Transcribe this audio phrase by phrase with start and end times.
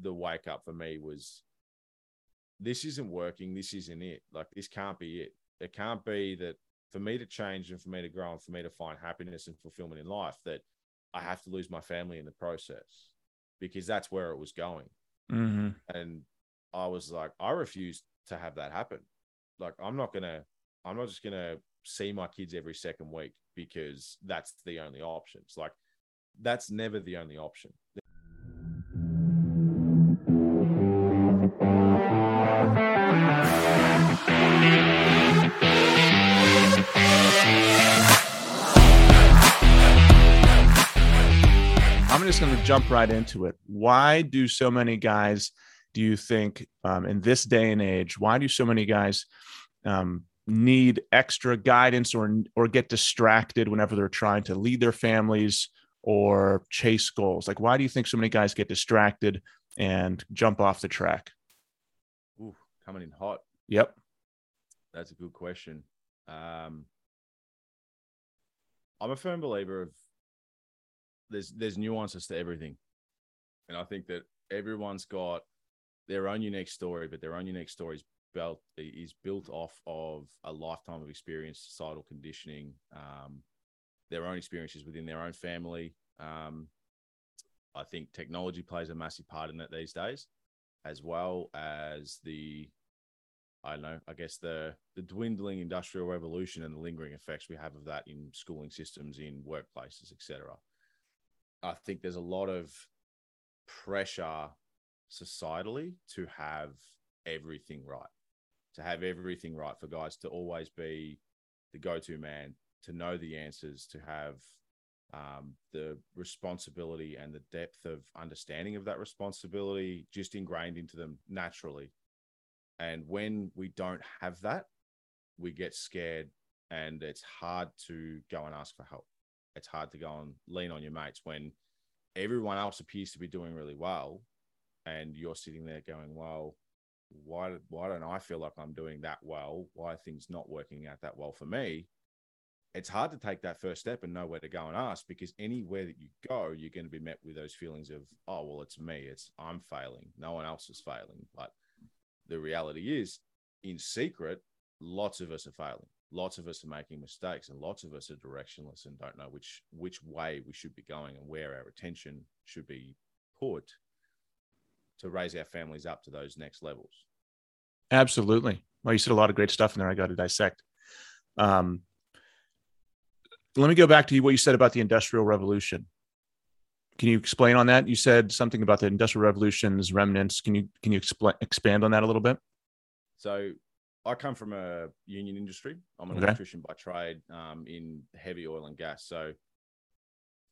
[0.00, 1.42] the wake up for me was
[2.60, 3.54] this isn't working.
[3.54, 4.22] This isn't it.
[4.32, 5.34] Like this can't be it.
[5.60, 6.56] It can't be that
[6.92, 9.46] for me to change and for me to grow and for me to find happiness
[9.46, 10.60] and fulfillment in life that
[11.12, 13.08] I have to lose my family in the process
[13.60, 14.88] because that's where it was going.
[15.30, 15.70] Mm-hmm.
[15.94, 16.22] And
[16.72, 19.00] I was like, I refuse to have that happen.
[19.58, 20.44] Like, I'm not gonna,
[20.84, 25.40] I'm not just gonna see my kids every second week because that's the only option.
[25.44, 25.72] It's like
[26.40, 27.72] that's never the only option.
[42.38, 43.56] Just going to jump right into it.
[43.66, 45.50] Why do so many guys,
[45.92, 49.26] do you think, um, in this day and age, why do so many guys
[49.84, 55.70] um, need extra guidance or or get distracted whenever they're trying to lead their families
[56.04, 57.48] or chase goals?
[57.48, 59.42] Like, why do you think so many guys get distracted
[59.76, 61.32] and jump off the track?
[62.40, 62.54] Ooh,
[62.86, 63.40] coming in hot.
[63.66, 63.96] Yep.
[64.94, 65.82] That's a good question.
[66.28, 66.84] Um,
[69.00, 69.90] I'm a firm believer of
[71.30, 72.76] there's there's nuances to everything,
[73.68, 75.42] and I think that everyone's got
[76.08, 80.28] their own unique story, but their own unique story is built is built off of
[80.44, 83.42] a lifetime of experience, societal conditioning, um,
[84.10, 85.94] their own experiences within their own family.
[86.18, 86.68] Um,
[87.74, 90.26] I think technology plays a massive part in that these days,
[90.84, 92.68] as well as the
[93.64, 97.56] I don't know, I guess the the dwindling industrial revolution and the lingering effects we
[97.56, 100.54] have of that in schooling systems, in workplaces, etc.
[101.62, 102.72] I think there's a lot of
[103.66, 104.48] pressure
[105.10, 106.74] societally to have
[107.26, 108.02] everything right,
[108.74, 111.18] to have everything right for guys to always be
[111.72, 114.36] the go-to man, to know the answers, to have
[115.12, 121.18] um, the responsibility and the depth of understanding of that responsibility just ingrained into them
[121.28, 121.90] naturally.
[122.78, 124.66] And when we don't have that,
[125.38, 126.30] we get scared
[126.70, 129.06] and it's hard to go and ask for help.
[129.58, 131.50] It's hard to go and lean on your mates when
[132.14, 134.22] everyone else appears to be doing really well
[134.86, 136.54] and you're sitting there going, well,
[137.24, 139.66] why, why don't I feel like I'm doing that well?
[139.74, 141.88] Why are things not working out that well for me?
[142.72, 145.32] It's hard to take that first step and know where to go and ask because
[145.40, 148.62] anywhere that you go, you're going to be met with those feelings of, oh, well,
[148.62, 149.08] it's me.
[149.10, 150.06] It's I'm failing.
[150.16, 151.26] No one else is failing.
[151.34, 151.52] But
[152.28, 153.18] the reality is,
[153.64, 154.40] in secret,
[154.80, 155.88] lots of us are failing.
[156.10, 159.28] Lots of us are making mistakes, and lots of us are directionless and don't know
[159.30, 162.96] which which way we should be going and where our attention should be
[163.38, 163.64] put
[165.00, 167.04] to raise our families up to those next levels.
[167.90, 168.64] Absolutely.
[168.82, 169.88] Well, you said a lot of great stuff in there.
[169.88, 170.62] I got to dissect.
[171.36, 171.82] Um,
[173.56, 175.86] let me go back to what you said about the Industrial Revolution.
[176.98, 177.88] Can you explain on that?
[177.88, 180.40] You said something about the Industrial Revolution's remnants.
[180.40, 182.38] Can you can you expl- expand on that a little bit?
[183.18, 183.52] So,
[184.08, 185.76] I come from a union industry.
[185.98, 186.26] I'm an Okay.
[186.26, 189.04] electrician by trade um, in heavy oil and gas.
[189.04, 189.34] So,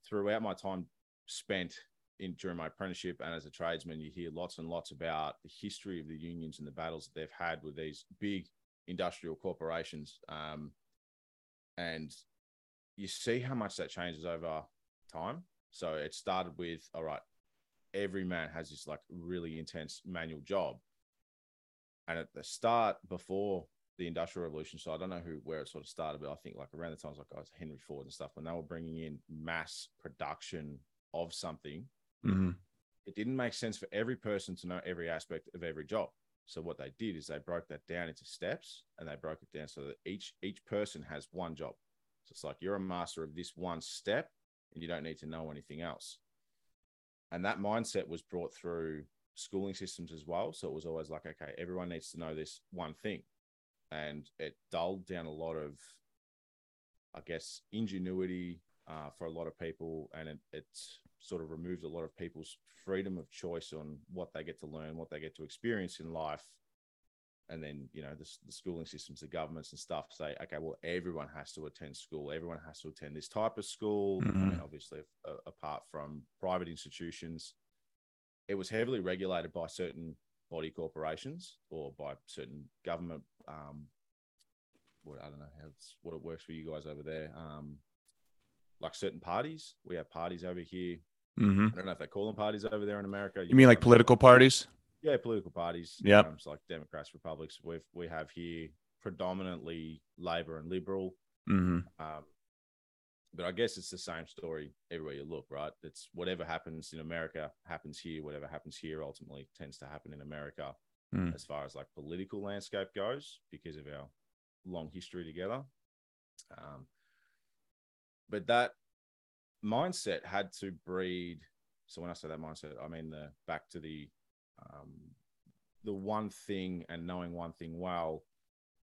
[0.07, 0.87] throughout my time
[1.27, 1.75] spent
[2.19, 5.51] in during my apprenticeship and as a tradesman, you hear lots and lots about the
[5.61, 8.47] history of the unions and the battles that they've had with these big
[8.89, 10.21] industrial corporations.
[10.29, 10.73] Um,
[11.79, 12.15] and
[12.97, 14.63] you see how much that changes over
[15.11, 15.45] time.
[15.71, 17.21] So it started with, all right,
[17.95, 20.77] every man has this like really intense manual job.
[22.09, 23.67] And at the start, before
[23.99, 26.37] the Industrial Revolution, so I don't know who where it sort of started, but I
[26.37, 28.99] think like around the times like guys Henry Ford and stuff, when they were bringing
[28.99, 30.79] in mass production
[31.15, 31.85] of something,
[32.23, 32.51] hmm
[33.07, 36.09] it didn't make sense for every person to know every aspect of every job.
[36.45, 39.57] So what they did is they broke that down into steps and they broke it
[39.57, 41.75] down so that each each person has one job.
[42.25, 44.31] So it's like you're a master of this one step
[44.73, 46.19] and you don't need to know anything else.
[47.33, 49.05] And that mindset was brought through
[49.37, 50.53] schooling systems as well.
[50.53, 53.23] So it was always like, okay, everyone needs to know this one thing.
[53.93, 55.79] And it dulled down a lot of,
[57.15, 60.11] I guess, ingenuity uh, for a lot of people.
[60.13, 60.67] And it, it
[61.21, 64.67] sort of removed a lot of people's freedom of choice on what they get to
[64.67, 66.45] learn, what they get to experience in life.
[67.49, 70.77] And then, you know, the, the schooling systems, the governments and stuff say, okay, well,
[70.83, 72.33] everyone has to attend school.
[72.33, 74.21] Everyone has to attend this type of school.
[74.21, 74.51] I Mhm.
[74.51, 77.55] mean, obviously, a, apart from private institutions,
[78.49, 80.17] it was heavily regulated by certain
[80.51, 83.23] body corporations or by certain government.
[83.49, 83.87] Um,
[85.05, 87.31] what I don't know how it's, what it works for you guys over there.
[87.37, 87.77] Um,
[88.81, 90.99] like certain parties, we have parties over here.
[91.39, 93.45] hmm I don't know if they call them parties over there in America.
[93.47, 94.67] You mean like political parties?
[95.03, 95.97] Yeah, political parties.
[96.03, 96.27] Yep.
[96.27, 97.59] Um, it's like Democrats, Republics.
[97.63, 98.69] We we have here
[99.01, 101.15] predominantly Labor and Liberal.
[101.47, 102.25] hmm Um,
[103.37, 105.73] but I guess it's the same story everywhere you look, right?
[105.83, 108.23] It's whatever happens in America happens here.
[108.25, 110.75] Whatever happens here ultimately tends to happen in America,
[111.15, 111.33] Mm.
[111.35, 114.09] as far as like political landscape goes, because of our
[114.65, 115.63] long history together.
[116.59, 116.89] Um,
[118.29, 118.73] but that
[119.65, 121.41] mindset had to breed.
[121.87, 124.11] So when I say that mindset, I mean the back to the
[124.73, 125.15] um,
[125.85, 128.25] the one thing and knowing one thing well,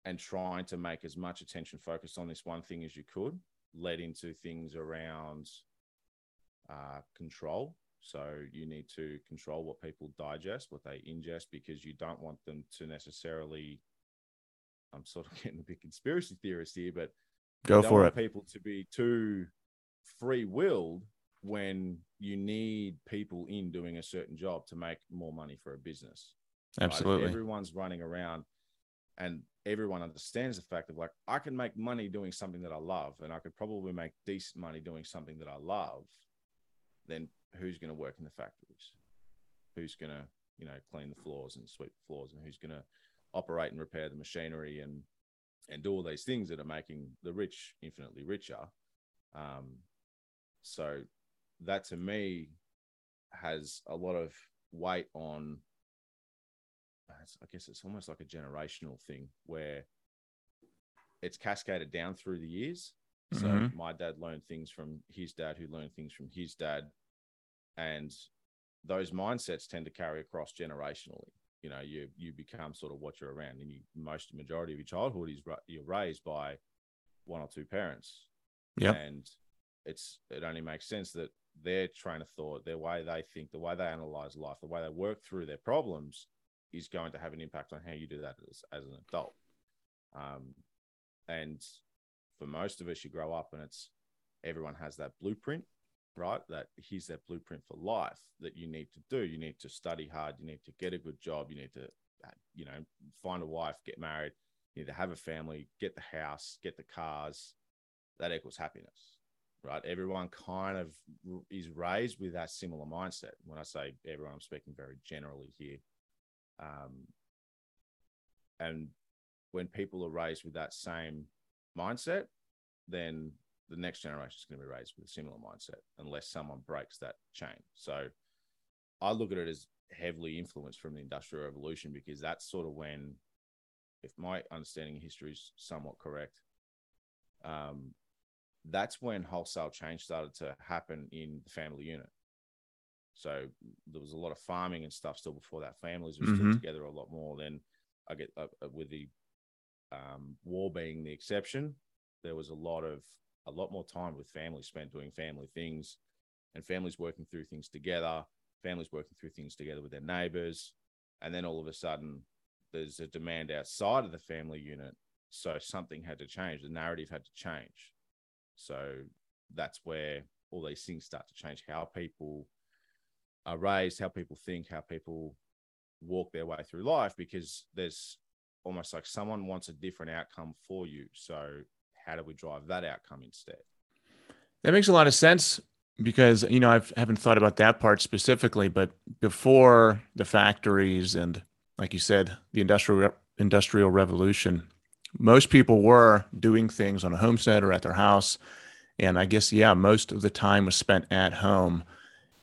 [0.04, 3.38] and trying to make as much attention focused on this one thing as you could,
[3.74, 5.48] led into things around
[6.70, 7.74] uh, control.
[8.00, 12.38] So you need to control what people digest, what they ingest, because you don't want
[12.46, 13.80] them to necessarily.
[14.94, 17.12] I'm sort of getting a bit conspiracy theorist here, but
[17.66, 18.16] Go for want it.
[18.16, 19.46] people to be too
[20.20, 21.04] free willed
[21.42, 25.78] when you need people in doing a certain job to make more money for a
[25.78, 26.34] business.
[26.80, 26.84] right?
[26.86, 27.26] Absolutely.
[27.28, 28.44] everyone's running around
[29.18, 32.78] and everyone understands the fact of like, I can make money doing something that I
[32.78, 36.04] love, and I could probably make decent money doing something that I love,
[37.06, 38.92] then who's going to work in the factories?
[39.76, 40.22] Who's going to,
[40.58, 42.32] you know, clean the floors and sweep the floors?
[42.32, 42.82] And who's going to
[43.34, 45.02] operate and repair the machinery and
[45.70, 48.56] and do all these things that are making the rich infinitely richer.
[49.34, 49.76] Um,
[50.62, 51.02] so
[51.64, 52.48] that to me
[53.32, 54.32] has a lot of
[54.72, 55.58] weight on.
[57.10, 59.84] I guess it's almost like a generational thing where
[61.22, 62.94] it's cascaded down through the years.
[63.32, 63.75] So Mhm.
[63.75, 66.90] my dad learned things from his dad, who learned things from his dad,
[67.76, 68.14] and
[68.84, 71.32] those mindsets tend to carry across generationally
[71.62, 74.78] you know you you become sort of what you're around and you most majority of
[74.78, 76.56] your childhood is you're raised by
[77.25, 78.26] one or two parents
[78.76, 78.94] Yep.
[78.94, 79.28] and
[79.84, 81.31] it's it only makes sense that
[81.61, 84.81] their train of thought their way they think the way they analyze life the way
[84.81, 86.28] they work through their problems
[86.72, 89.34] is going to have an impact on how you do that as, as an adult
[90.14, 90.54] um,
[91.28, 91.62] and
[92.38, 93.90] for most of us you grow up and it's
[94.44, 95.64] everyone has that blueprint
[96.18, 96.40] right?
[96.48, 99.24] That here's that blueprint for life that you need to do.
[99.24, 100.34] You need to study hard.
[100.38, 101.46] You need to get a good job.
[101.50, 101.84] You need to,
[102.26, 102.84] uh, you know,
[103.22, 104.32] find a wife, get married.
[104.74, 107.54] You need to have a family, get the house, get the cars.
[108.18, 109.16] That equals happiness,
[109.62, 109.84] right?
[109.84, 110.88] Everyone kind of
[111.50, 113.34] is raised with that similar mindset.
[113.44, 115.78] When I say everyone, I'm speaking very generally here.
[116.60, 117.06] Um,
[118.60, 118.88] and
[119.52, 121.25] when people are raised with that same
[121.76, 122.25] mindset,
[122.88, 123.32] then
[123.69, 126.99] the next generation is going to be raised with a similar mindset unless someone breaks
[126.99, 127.62] that chain.
[127.75, 128.06] So
[129.00, 132.72] I look at it as heavily influenced from the Industrial Revolution because that's sort of
[132.72, 133.14] when,
[134.02, 136.40] if my understanding of history is somewhat correct,
[137.44, 137.94] um,
[138.70, 142.08] that's when wholesale change started to happen in the family unit.
[143.18, 143.46] So
[143.88, 145.80] there was a lot of farming and stuff still before that.
[145.80, 146.52] Families were still Mhm.
[146.52, 147.36] together a lot more.
[147.36, 147.60] Then
[148.08, 149.08] I get uh, uh, with the
[149.90, 151.74] um, war being the exception,
[152.22, 153.02] there was a lot of
[153.46, 155.98] a lot more time with families spent doing family things
[156.54, 158.24] and families working through things together,
[158.62, 160.72] families working through things together with their neighbors.
[161.22, 162.22] And then all of a sudden,
[162.72, 164.94] there's a demand outside of the family unit.
[165.30, 166.62] So something had to change.
[166.62, 167.94] The narrative had to change.
[168.56, 169.04] So
[169.54, 172.46] that's where all these things start to change how people
[173.48, 175.34] are raised, how people think, how people
[176.02, 178.18] walk their way through life, because there's
[178.64, 181.06] almost like someone wants a different outcome for you.
[181.14, 181.60] So
[182.04, 183.56] how do we drive that outcome instead?
[184.62, 185.60] That makes a lot of sense
[186.02, 188.90] because you know I haven't thought about that part specifically, but
[189.20, 191.42] before the factories and,
[191.78, 194.68] like you said, the industrial industrial revolution,
[195.18, 198.37] most people were doing things on a homestead or at their house,
[198.99, 201.84] and I guess yeah, most of the time was spent at home,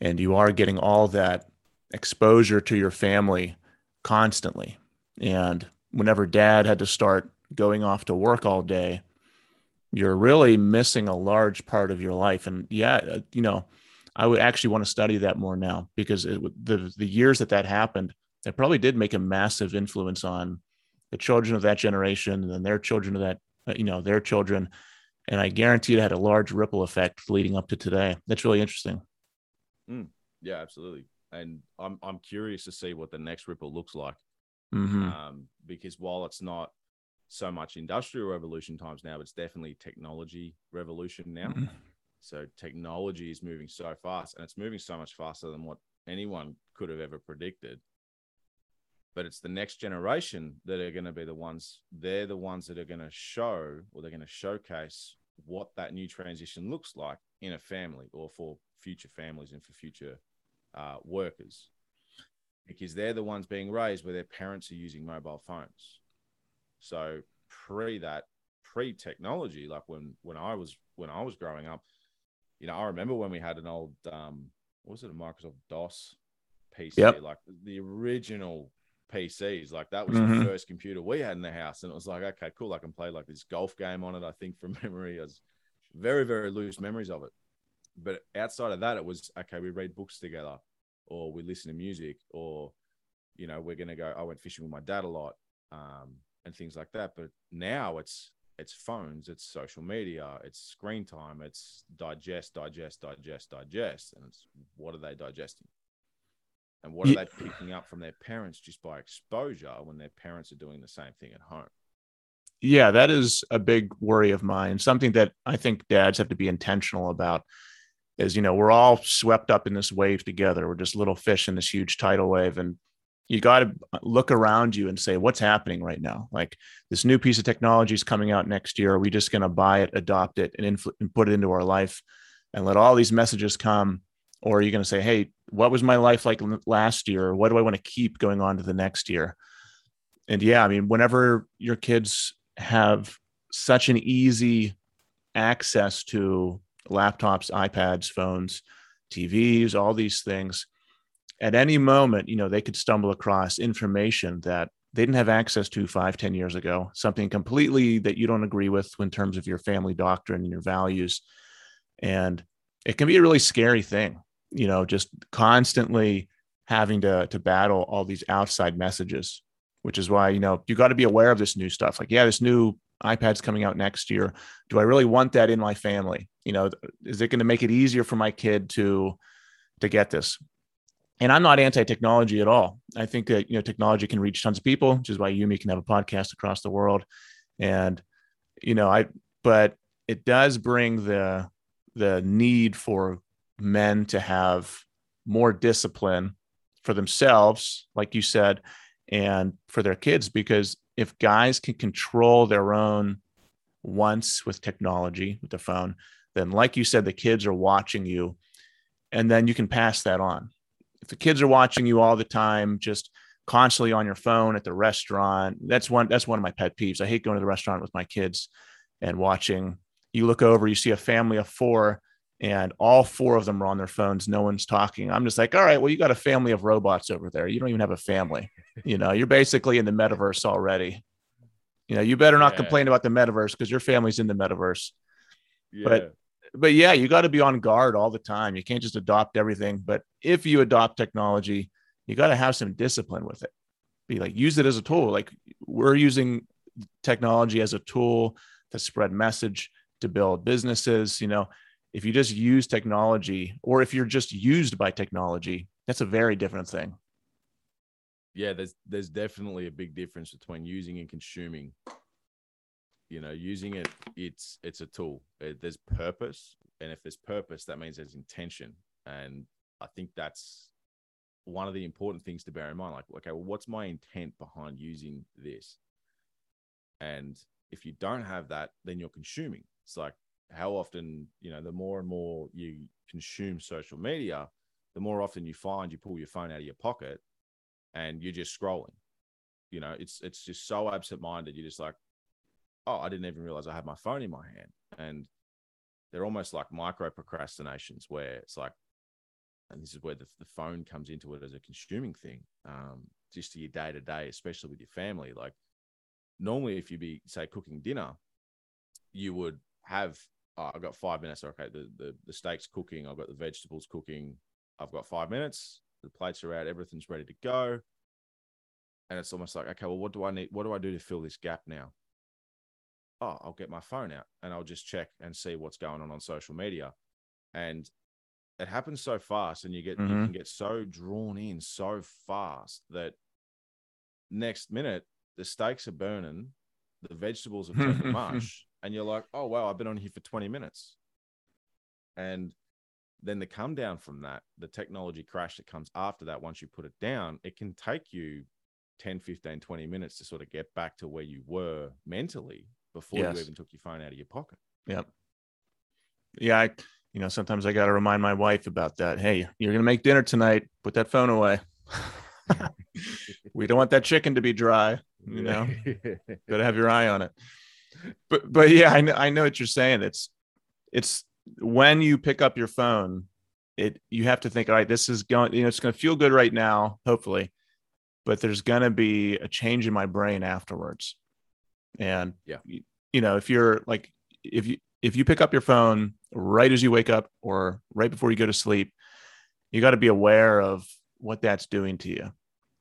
[0.06, 1.50] and you are getting all that
[1.94, 3.56] exposure to your family
[4.04, 4.78] constantly,
[5.20, 9.02] and whenever Dad had to start going off to work all day
[9.96, 12.48] you're really missing a large part of your life.
[12.48, 13.66] And yeah, uh, you know,
[14.14, 17.50] I would actually want to study that more now because it, the the years that
[17.50, 18.14] that happened,
[18.46, 20.60] it probably did make a massive influence on
[21.12, 24.70] the children of that generation and their children of that, uh, you know, their children.
[25.30, 28.18] And I guarantee it had a large ripple effect leading up to today.
[28.28, 29.02] That's really interesting.
[30.42, 31.06] Yeah, absolutely.
[31.32, 34.16] And I'm I'm curious to see what the next ripple looks like.
[34.72, 36.72] hmm Um, because while it's not
[37.28, 41.50] so much industrial revolution times now, it's definitely technology revolution now.
[41.50, 41.66] Mm-hmm.
[42.22, 45.78] So technology is moving so fast and it's moving so much faster than what
[46.08, 47.80] anyone could have ever predicted.
[49.16, 52.68] But it's the next generation that are going to be the ones, they're the ones
[52.68, 55.16] that are going to show or they're going to showcase
[55.46, 59.74] what that new transition looks like in a family or for future families and for
[59.74, 60.20] future
[60.76, 61.70] uh, workers.
[62.68, 66.00] Because they're the ones being raised where their parents are using mobile phones.
[66.80, 68.26] So pre that,
[68.64, 71.84] pre-technology, like when when I was when I was growing up,
[72.60, 74.48] you know, I remember when we had an old um,
[74.84, 76.16] what was it, a Microsoft DOS
[76.76, 77.22] PC, Yep.
[77.22, 78.72] like the original
[79.14, 79.72] PCs.
[79.72, 80.42] Like that was Mhm.
[80.42, 82.80] the first computer we had in the house, and it was like, okay, cool, I
[82.80, 84.24] can play like this golf game on it.
[84.24, 85.42] I think from memory, as
[85.94, 87.32] very very loose memories of it.
[87.98, 89.60] But outside of that, it was okay.
[89.60, 90.58] We read books together,
[91.08, 92.72] or we listen to music, or
[93.38, 94.14] you know, we're gonna go.
[94.18, 95.36] I went fishing with my dad a lot,
[95.72, 97.14] um, and things like that.
[97.16, 103.52] But now it's it's phones, it's social media, it's screen time, it's digest, digest, digest,
[103.52, 104.48] digest, and it's
[104.78, 105.68] what are they digesting?
[106.84, 110.10] And what are Ye- they picking up from their parents just by exposure when their
[110.10, 111.68] parents are doing the same thing at home?
[112.62, 114.80] Yeah, that is a big worry of mine.
[114.80, 117.44] Something that I think dads have to be intentional about
[118.18, 120.68] is, you know, we're all swept up in this wave together.
[120.68, 122.58] We're just little fish in this huge tidal wave.
[122.58, 122.78] And
[123.28, 126.30] you got to look around you and say, what's happening right now?
[126.32, 126.58] Like
[126.90, 128.94] this new piece of technology is coming out next year.
[128.94, 130.66] Are we just going to buy it, adopt it, and,
[131.00, 132.02] and put it into our life
[132.54, 134.02] and let all these messages come?
[134.42, 137.34] Or are you going to say, hey, what was my life like last year?
[137.34, 139.36] What do I want to keep going on to the next year?
[140.28, 143.18] And yeah, I mean, whenever your kids have
[143.52, 144.76] such an easy
[145.34, 148.62] access to laptops, iPads, phones,
[149.12, 150.68] TVs, all these things,
[151.42, 155.68] at any moment, you know, they could stumble across information that they didn't have access
[155.70, 159.46] to five, ten years ago, something completely that you don't agree with in terms of
[159.46, 161.22] your family doctrine and your values.
[162.00, 162.42] And
[162.86, 166.30] it can be a really scary thing, you know, just constantly
[166.68, 169.44] having to to battle all these outside messages
[169.86, 172.10] which is why you know you got to be aware of this new stuff like
[172.10, 174.34] yeah this new ipad's coming out next year.
[174.70, 176.30] Do i really want that in my family?
[176.44, 176.70] You know
[177.04, 179.18] is it going to make it easier for my kid to
[179.82, 180.38] to get this?
[181.20, 182.80] And i'm not anti-technology at all.
[182.96, 185.60] I think that you know technology can reach tons of people which is why yumi
[185.60, 187.06] can have a podcast across the world.
[187.60, 188.02] And
[188.62, 189.08] you know i
[189.44, 189.76] but
[190.08, 191.50] it does bring the
[191.96, 193.20] the need for
[193.60, 194.84] men to have
[195.26, 196.36] more discipline
[196.84, 198.62] for themselves like you said
[199.10, 203.18] and for their kids because if guys can control their own
[203.84, 205.96] once with technology with the phone
[206.36, 208.36] then like you said the kids are watching you
[209.12, 210.50] and then you can pass that on.
[211.02, 213.10] If the kids are watching you all the time just
[213.48, 217.00] constantly on your phone at the restaurant that's one that's one of my pet peeves.
[217.00, 218.50] I hate going to the restaurant with my kids
[219.02, 219.78] and watching.
[220.14, 222.02] You look over you see a family of four
[222.42, 225.10] and all four of them are on their phones no one's talking.
[225.12, 227.48] I'm just like all right well you got a family of robots over there.
[227.48, 228.50] You don't even have a family.
[228.84, 231.04] You know you're basically in the metaverse already.
[231.88, 232.58] You know you better not Yeah.
[232.58, 234.92] complain about the metaverse because your family's in the metaverse.
[235.72, 235.88] Yeah.
[235.90, 236.14] But-
[236.54, 238.56] but yeah you got to be on guard all the time.
[238.56, 239.78] You can't just adopt everything.
[239.84, 241.70] But if you adopt technology
[242.08, 243.50] you got to have some discipline with it.
[244.08, 245.10] Be like use it as a tool.
[245.12, 245.32] Like
[245.66, 246.48] we're using
[247.04, 248.38] technology as a tool
[248.72, 251.48] to spread message to build businesses you know
[251.96, 256.36] if you just use technology or if you're just used by technology that's a very
[256.36, 256.94] different thing.
[258.34, 261.72] Yeah there's there's definitely a big difference between using and consuming.
[263.10, 263.88] You know using it
[264.18, 265.22] it's it's a tool.
[265.40, 268.74] It- there's purpose and if there's purpose that means there's intention.
[269.06, 269.46] And
[269.82, 270.70] i think that's
[271.46, 274.38] one of the important things to bear in mind like okay well what's my intent
[274.38, 275.78] behind using this?
[277.00, 277.38] And
[277.72, 279.64] if you don't have that then you're consuming.
[279.86, 280.16] It's like
[280.52, 284.48] how often you know the more and more you consume social media
[284.96, 287.20] the more often you find you pull your phone out of your pocket
[287.96, 288.94] and you're just scrolling.
[289.72, 291.56] You know, it's it's just so absent-minded.
[291.56, 291.96] You're just like,
[292.88, 294.72] oh, I didn't even realize I had my phone in my hand.
[294.98, 295.26] And
[296.12, 298.72] they're almost like micro procrastinations where it's like,
[299.72, 303.02] and this is where the, the phone comes into it as a consuming thing, um,
[303.34, 305.34] just to your day to day, especially with your family.
[305.36, 305.54] Like
[306.40, 308.12] normally, if you be say cooking dinner,
[309.12, 310.18] you would have
[310.58, 311.44] oh, I've got five minutes.
[311.44, 313.08] Okay, the, the the steak's cooking.
[313.08, 314.36] I've got the vegetables cooking.
[314.80, 315.82] I've got five minutes.
[316.04, 316.68] The plates are out.
[316.68, 317.80] Everything's ready to go.
[319.10, 320.50] And it's almost like, okay, well, what do I need?
[320.52, 321.92] What do I do to fill this gap now?
[323.22, 326.12] Oh, I'll get my phone out and I'll just check and see what's going on
[326.12, 326.94] on social media.
[327.54, 327.90] And
[328.60, 330.24] it happens so fast, and you get you Mhm.
[330.24, 333.14] can get so drawn in so fast that
[334.32, 335.06] next minute
[335.38, 336.54] the steaks are burning,
[337.08, 340.12] the vegetables have turned to mush, and you're like, oh wow, I've been on here
[340.12, 340.96] for 20 minutes.
[342.18, 342.54] And
[343.24, 346.68] then the come down from that, the technology crash that comes after that, once you
[346.68, 348.44] put it down, it can take you
[349.00, 353.20] 10, 15, 20 minutes to sort of get back to where you were mentally before
[353.20, 353.34] Yes.
[353.34, 354.60] you even took your phone out of your pocket.
[354.86, 355.08] Yep.
[356.40, 356.70] Yeah, I,
[357.12, 359.20] you know, sometimes I got to remind my wife about that.
[359.20, 360.68] Hey, you're going to make dinner tonight.
[360.84, 361.60] Put that phone away.
[363.56, 365.00] we don't want that chicken to be dry.
[365.26, 365.68] You know,
[366.48, 367.32] got to have your eye on it.
[368.30, 370.02] But but yeah, I know I know what you're saying.
[370.02, 370.30] It's
[370.92, 371.24] it's
[371.60, 373.26] when you pick up your phone,
[373.78, 376.00] it you have to think, all right, this is going, you know, it's going to
[376.00, 377.52] feel good right now, hopefully,
[378.26, 381.16] but there's going to be a change in my brain afterwards.
[382.00, 382.58] And Yeah.
[382.66, 382.82] you,
[383.14, 384.12] you know, if you're like,
[384.44, 388.10] if you if you pick up your phone right as you wake up or right
[388.10, 388.92] before you go to sleep,
[389.72, 390.88] you got to be aware of
[391.20, 392.32] what that's doing to you.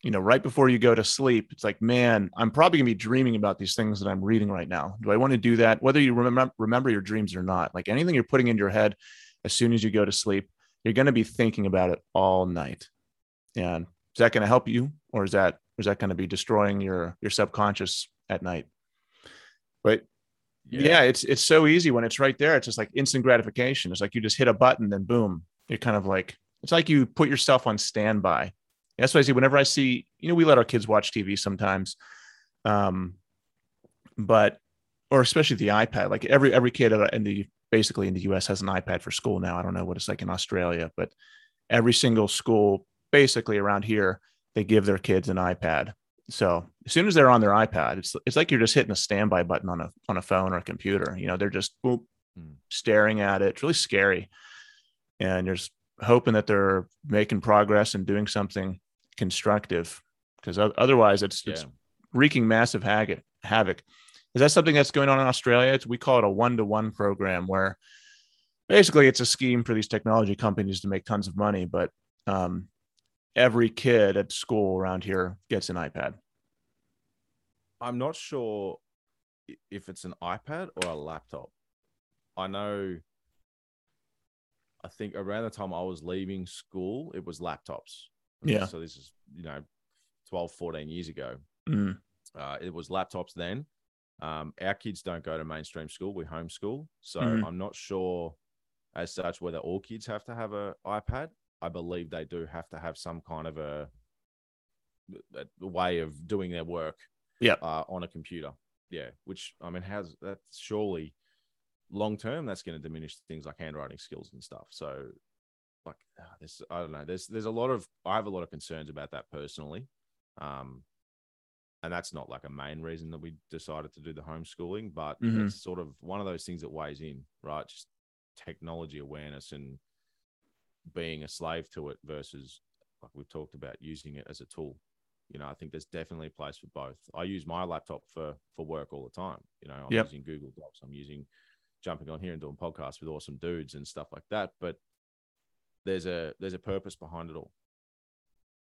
[0.04, 2.94] You know, right before you go to sleep, it's like, man, I'm probably gonna be
[2.94, 4.96] dreaming about these things that I'm reading right now.
[5.02, 5.82] Do I want to do that?
[5.82, 8.96] Whether you remember remember your dreams or not, like anything you're putting in your head
[9.44, 10.49] as soon as you go to sleep,
[10.84, 12.88] you're going to be thinking about it all night.
[13.56, 16.26] And is that going to help you, or is that is that going to be
[16.26, 18.66] destroying your your subconscious at night?
[19.82, 20.04] But
[20.68, 21.02] yeah.
[21.02, 22.56] it's it's so easy when it's right there.
[22.56, 23.90] It's just like instant gratification.
[23.90, 26.88] It's like you just hit a button, then boom, you're kind of like it's like
[26.88, 28.52] you put yourself on standby.
[28.98, 31.38] That's why I see whenever I see, you know, we let our kids watch TV
[31.38, 31.96] sometimes,
[32.64, 33.14] um,
[34.16, 34.58] but
[35.10, 36.10] or especially the iPad.
[36.10, 39.40] Like every every kid in the basically in the US has an iPad for school
[39.40, 39.58] now.
[39.58, 41.12] I don't know what it's like in Australia, but
[41.68, 44.20] every single school basically around here,
[44.54, 45.92] they give their kids an iPad.
[46.30, 48.96] So as soon as they're on their iPad, it's it's like you're just hitting a
[48.96, 51.16] standby button on a on a phone or a computer.
[51.18, 52.02] You know, they're just boop,
[52.70, 53.48] staring at it.
[53.48, 54.30] It's really scary.
[55.20, 58.80] And you're just hoping that they're making progress and doing something
[59.16, 60.02] constructive.
[60.40, 61.64] Because otherwise it's it's
[62.12, 63.83] wreaking massive havoc havoc.
[64.35, 65.73] Is that something that's going on in Australia?
[65.73, 67.78] It's, we call it a one to one program where
[68.68, 71.90] basically it's a scheme for these technology companies to make tons of money, but
[72.26, 72.68] um,
[73.37, 76.14] every kid at school around here gets an iPad.
[77.80, 78.78] I'm not sure
[79.71, 81.50] if it's an iPad or a laptop.
[82.37, 82.99] I know.
[84.83, 88.04] I think around the time I was leaving school, it was laptops.
[88.44, 88.66] Yeah.
[88.66, 89.62] So this is, you know,
[90.28, 91.36] 12, 14 years ago.
[91.68, 91.98] Mm,
[92.34, 93.66] Uh, it was laptops then.
[94.20, 96.88] Um, our kids don't go to mainstream school; we homeschool.
[97.00, 97.44] So Mhm.
[97.46, 98.34] I'm not sure,
[98.94, 101.30] as such, whether all kids have to have a iPad.
[101.62, 103.90] I believe they do have to have some kind of a,
[105.60, 106.98] a way of doing their work.
[107.40, 107.58] Yep.
[107.62, 108.52] Uh, on a computer.
[108.90, 109.10] Yeah.
[109.25, 111.14] Which I mean, has that's surely
[111.90, 114.66] long term that's going to diminish things like handwriting skills and stuff.
[114.71, 115.10] So,
[115.86, 117.04] like, ah, this I don't know.
[117.04, 119.88] There's there's a lot of I have a lot of concerns about that personally.
[120.38, 120.84] Um,
[121.82, 125.20] and that's not like a main reason that we decided to do the homeschooling, but
[125.20, 125.34] Mhm.
[125.34, 127.68] it's sort of one of those things that weighs in, right?
[127.68, 127.88] Just
[128.36, 129.78] technology awareness and
[130.92, 132.60] being a slave to it versus
[133.02, 134.78] like we've talked about using it as a tool.
[135.28, 136.99] You know, I think there's definitely a place for both.
[137.14, 139.42] I use my laptop for for work all the time.
[139.62, 140.14] You know, I'm Yep.
[140.14, 141.26] using Google Docs, I'm using
[141.82, 144.54] jumping on here and doing podcasts with awesome dudes and stuff like that.
[144.60, 144.78] But
[145.84, 147.52] there's a there's a purpose behind it all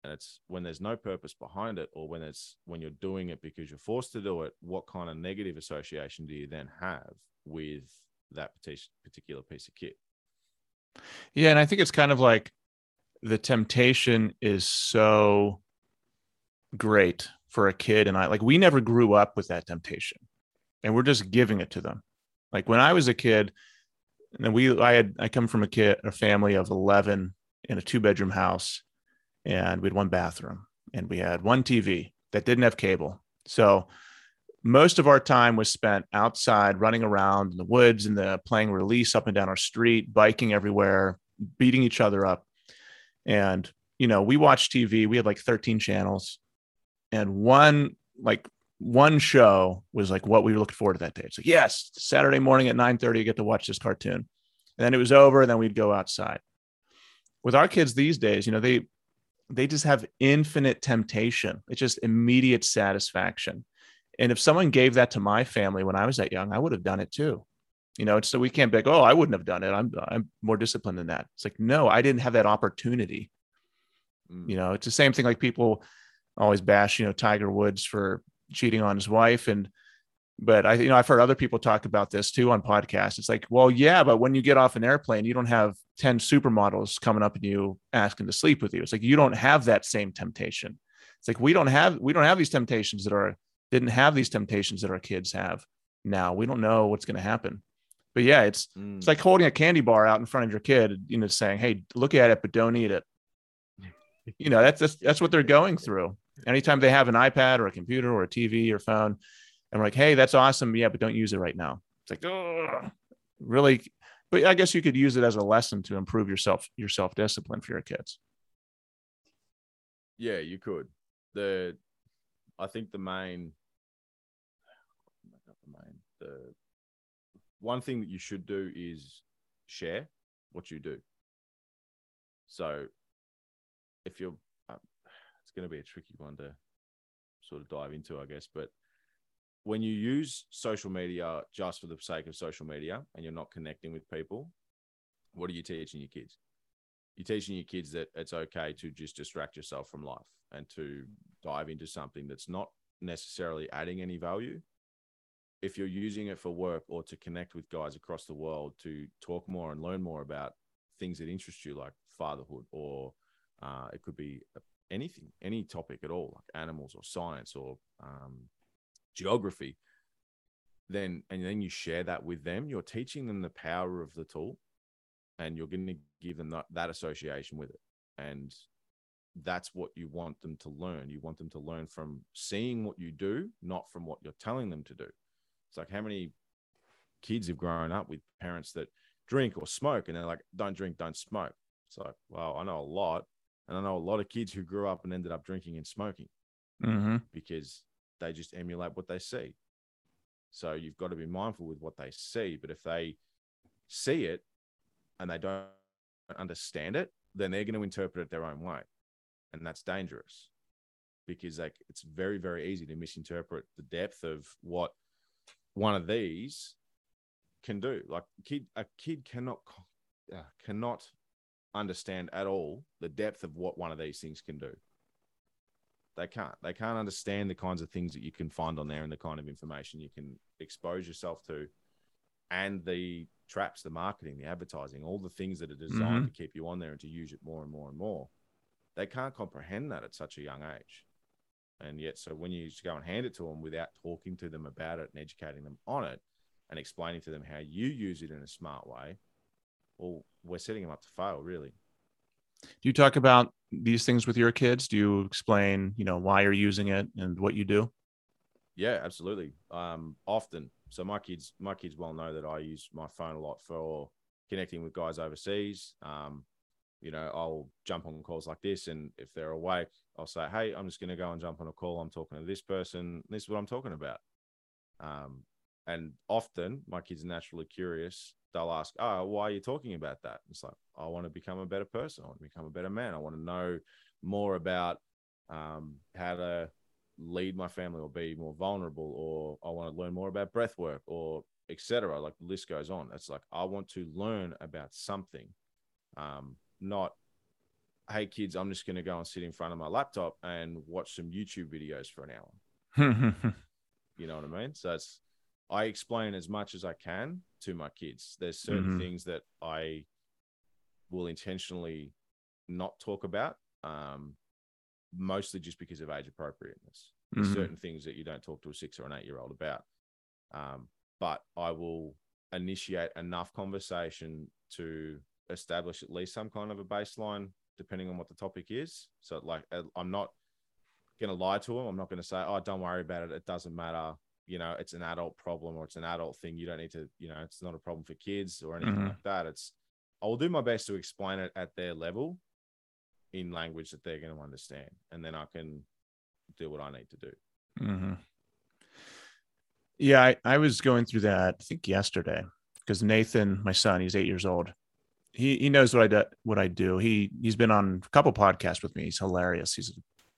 [0.04, 3.42] and it's when there's no purpose behind it or when it's when you're doing it
[3.42, 7.14] because you're forced to do it what kind of negative association do you then have
[7.46, 7.84] with
[8.32, 8.52] that
[9.04, 9.98] particular piece of kit
[11.34, 12.52] Yeah, and I think it's kind of like
[13.22, 15.62] the temptation is so
[16.78, 20.20] great for a kid and I like we never grew up with that temptation.
[20.84, 22.04] And we're just giving it to them.
[22.54, 23.52] Like when I was a kid,
[24.38, 27.34] and we I had I come from a kid a family of 11
[27.66, 28.84] in a two bedroom house
[29.46, 33.22] and we had one bathroom and we had one TV that didn't have cable.
[33.48, 33.88] So
[34.64, 38.72] most of our time was spent outside running around in the woods and the playing
[38.72, 41.18] release up and down our street, biking everywhere,
[41.58, 42.46] beating each other up.
[43.26, 45.08] And, you know, we watched TV.
[45.08, 46.40] We had like 13 channels.
[47.12, 48.48] And one, like,
[48.80, 51.24] one show was like what we were looking forward to that day.
[51.26, 54.14] It's like, yes, Saturday morning at 9 30, you get to watch this cartoon.
[54.14, 56.40] And then it was over, and then we'd go outside.
[57.44, 58.88] With our kids these days, you know, they
[59.50, 61.62] they just have infinite temptation.
[61.70, 63.66] It's just immediate satisfaction.
[64.20, 66.72] And if someone gave that to my family when I was that young, I would
[66.72, 67.46] have done it too.
[67.98, 69.72] You know, so we can't be like, oh, I wouldn't have done it.
[69.72, 71.28] I'm I'm more disciplined than that.
[71.36, 73.30] It's like, no, I didn't have that opportunity.
[74.32, 74.50] Mm.
[74.50, 75.84] You know, it's the same thing like people
[76.38, 79.48] always bash, you know, Tiger Woods for cheating on his wife.
[79.48, 79.70] And
[80.42, 83.20] but I, you know, I've heard other people talk about this too on podcasts.
[83.20, 86.20] It's like, well, yeah, but when you get off an airplane, you don't have 10
[86.20, 88.82] supermodels coming up and you asking to sleep with you.
[88.82, 90.80] It's like you don't have that same temptation.
[91.20, 93.36] It's like we don't have we don't have these temptations that are
[93.72, 95.66] didn't have these temptations that our kids have
[96.06, 96.34] now.
[96.34, 97.62] We don't know what's going to happen.
[98.16, 98.98] But yeah, it's Mm.
[98.98, 101.60] it's like holding a candy bar out in front of your kid, you know, saying,
[101.60, 103.04] "Hey, look at it, but don't eat it."
[104.38, 106.16] You know, that's that's, that's what they're going through.
[106.48, 109.18] Anytime they have an iPad or a computer or a TV or phone,
[109.72, 112.32] and we're like, "Hey, that's awesome, yeah, but don't use it right now." It's like,
[112.32, 112.90] oh,
[113.40, 113.82] really.
[114.32, 117.16] But I guess you could use it as a lesson to improve yourself your self
[117.16, 118.20] discipline for your kids.
[120.18, 120.88] yeah you could
[121.34, 121.78] the
[122.60, 123.54] i think the main
[125.48, 126.54] not the main the
[127.62, 129.22] one thing that you should do is
[129.66, 130.08] share
[130.52, 130.98] what you do.
[132.48, 132.86] So
[134.06, 134.34] if you're,
[135.50, 136.52] it's going to be a tricky one to
[137.42, 138.70] sort of dive into, I guess, but
[139.64, 143.52] when you use social media just for the sake of social media and you're not
[143.52, 144.52] connecting with people,
[145.34, 146.38] what are you teaching your kids?
[147.16, 151.04] You're teaching your kids that it's okay to just distract yourself from life and to
[151.44, 152.70] dive into something that's not
[153.02, 154.62] necessarily adding any value.
[155.64, 159.08] If you're using it for work or to connect with guys across the world to
[159.20, 160.54] talk more and learn more about
[161.00, 163.14] things that interest you, like fatherhood, or
[163.62, 164.42] uh, it could be
[164.92, 168.50] anything, any topic at all, like animals or science or um,
[169.16, 169.78] geography,
[170.90, 174.24] then and then you share that with them, you're teaching them the power of the
[174.24, 174.58] tool
[175.38, 177.80] and you're going to give them that, that association with it.
[178.18, 178.54] And
[179.44, 181.10] that's what you want them to learn.
[181.10, 184.70] You want them to learn from seeing what you do, not from what you're telling
[184.70, 185.06] them to do.
[185.70, 186.32] It's like how many
[187.22, 188.90] kids have grown up with parents that
[189.28, 191.54] drink or smoke and they're like, don't drink, don't smoke.
[191.88, 193.26] It's like, well, I know a lot.
[193.70, 195.86] And I know a lot of kids who grew up and ended up drinking and
[195.86, 196.28] smoking
[196.84, 197.18] mm-hmm.
[197.32, 197.84] because
[198.20, 199.54] they just emulate what they see.
[200.50, 202.58] So you've got to be mindful with what they see.
[202.60, 203.18] But if they
[203.88, 204.42] see it
[205.20, 205.68] and they don't
[206.36, 208.82] understand it, then they're going to interpret it their own way.
[209.54, 210.50] And that's dangerous
[211.28, 214.94] because like it's very, very easy to misinterpret the depth of what
[215.76, 216.74] one of these
[217.64, 218.02] can do.
[218.08, 219.60] Like a kid, a kid cannot
[220.34, 221.04] uh, cannot
[221.74, 224.76] understand at all the depth of what one of these things can do.
[226.18, 226.56] They can't.
[226.62, 229.18] They can't understand the kinds of things that you can find on there and the
[229.18, 231.68] kind of information you can expose yourself to,
[232.52, 236.26] and the traps, the marketing, the advertising, all the things that are designed mm-hmm.
[236.26, 238.28] to keep you on there and to use it more and more and more.
[238.96, 241.06] They can't comprehend that at such a young age.
[241.82, 244.66] And yet, so when you go and hand it to them without talking to them
[244.66, 246.20] about it and educating them on it
[246.70, 249.18] and explaining to them how you use it in a smart way,
[250.00, 251.74] well, we're setting them up to fail, really.
[252.62, 254.88] Do you talk about these things with your kids?
[254.88, 257.92] Do you explain, you know, why you're using it and what you do?
[258.76, 259.54] Yeah, absolutely.
[259.72, 260.72] Um, often.
[260.90, 264.10] So my kids, my kids well know that I use my phone a lot for
[264.50, 265.94] connecting with guys overseas.
[266.02, 266.46] Um,
[267.02, 270.74] you know, I'll jump on calls like this, and if they're awake, I'll say, "Hey,
[270.74, 272.00] I'm just going to go and jump on a call.
[272.00, 273.24] I'm talking to this person.
[273.30, 274.20] This is what I'm talking about."
[275.00, 275.44] Um,
[275.88, 278.34] and often, my kids are naturally curious.
[278.54, 281.60] They'll ask, "Oh, why are you talking about that?" It's like, "I want to become
[281.60, 282.24] a better person.
[282.24, 283.14] I want to become a better man.
[283.14, 283.80] I want to know
[284.22, 284.98] more about
[285.50, 286.70] um, how to
[287.18, 290.78] lead my family or be more vulnerable, or I want to learn more about breath
[290.78, 292.20] work, or etc.
[292.20, 293.10] Like the list goes on.
[293.14, 295.48] It's like I want to learn about something."
[296.18, 297.14] Um, not
[298.12, 300.78] hey kids i'm just going to go and sit in front of my laptop and
[300.88, 303.54] watch some youtube videos for an hour
[304.18, 305.20] you know what i mean so it's
[305.70, 309.00] i explain as much as i can to my kids there's certain mm-hmm.
[309.00, 310.04] things that i
[311.12, 312.14] will intentionally
[312.68, 314.36] not talk about um,
[315.16, 317.54] mostly just because of age appropriateness mm-hmm.
[317.54, 319.84] certain things that you don't talk to a six or an eight year old about
[320.54, 320.88] um,
[321.20, 322.14] but i will
[322.54, 325.18] initiate enough conversation to
[325.50, 329.08] establish at least some kind of a baseline depending on what the topic is.
[329.22, 330.30] So like uh, I'm not
[331.20, 331.88] going to lie to them.
[331.88, 333.32] I'm not going to say, "Oh, don't worry about it.
[333.32, 334.14] It doesn't matter."
[334.50, 336.58] You know, it's an adult problem or it's an adult thing.
[336.58, 339.08] You don't need to, you know, it's not a problem for kids or anything mm-hmm.
[339.08, 339.46] like that.
[339.46, 339.74] It's
[340.22, 342.38] I will do my best to explain it at their level
[343.32, 345.84] in language that they're going to understand, and then I can
[346.58, 347.32] do what I need to do.
[347.80, 348.14] Mm-hmm.
[350.00, 352.44] Yeah, I, I was going through that I think yesterday
[352.80, 354.74] because Nathan, my son, he's eight years old,
[355.32, 356.98] he he knows what I do, what I do.
[356.98, 359.04] He he's been on a couple podcasts with me.
[359.04, 359.74] He's hilarious.
[359.74, 359.94] He's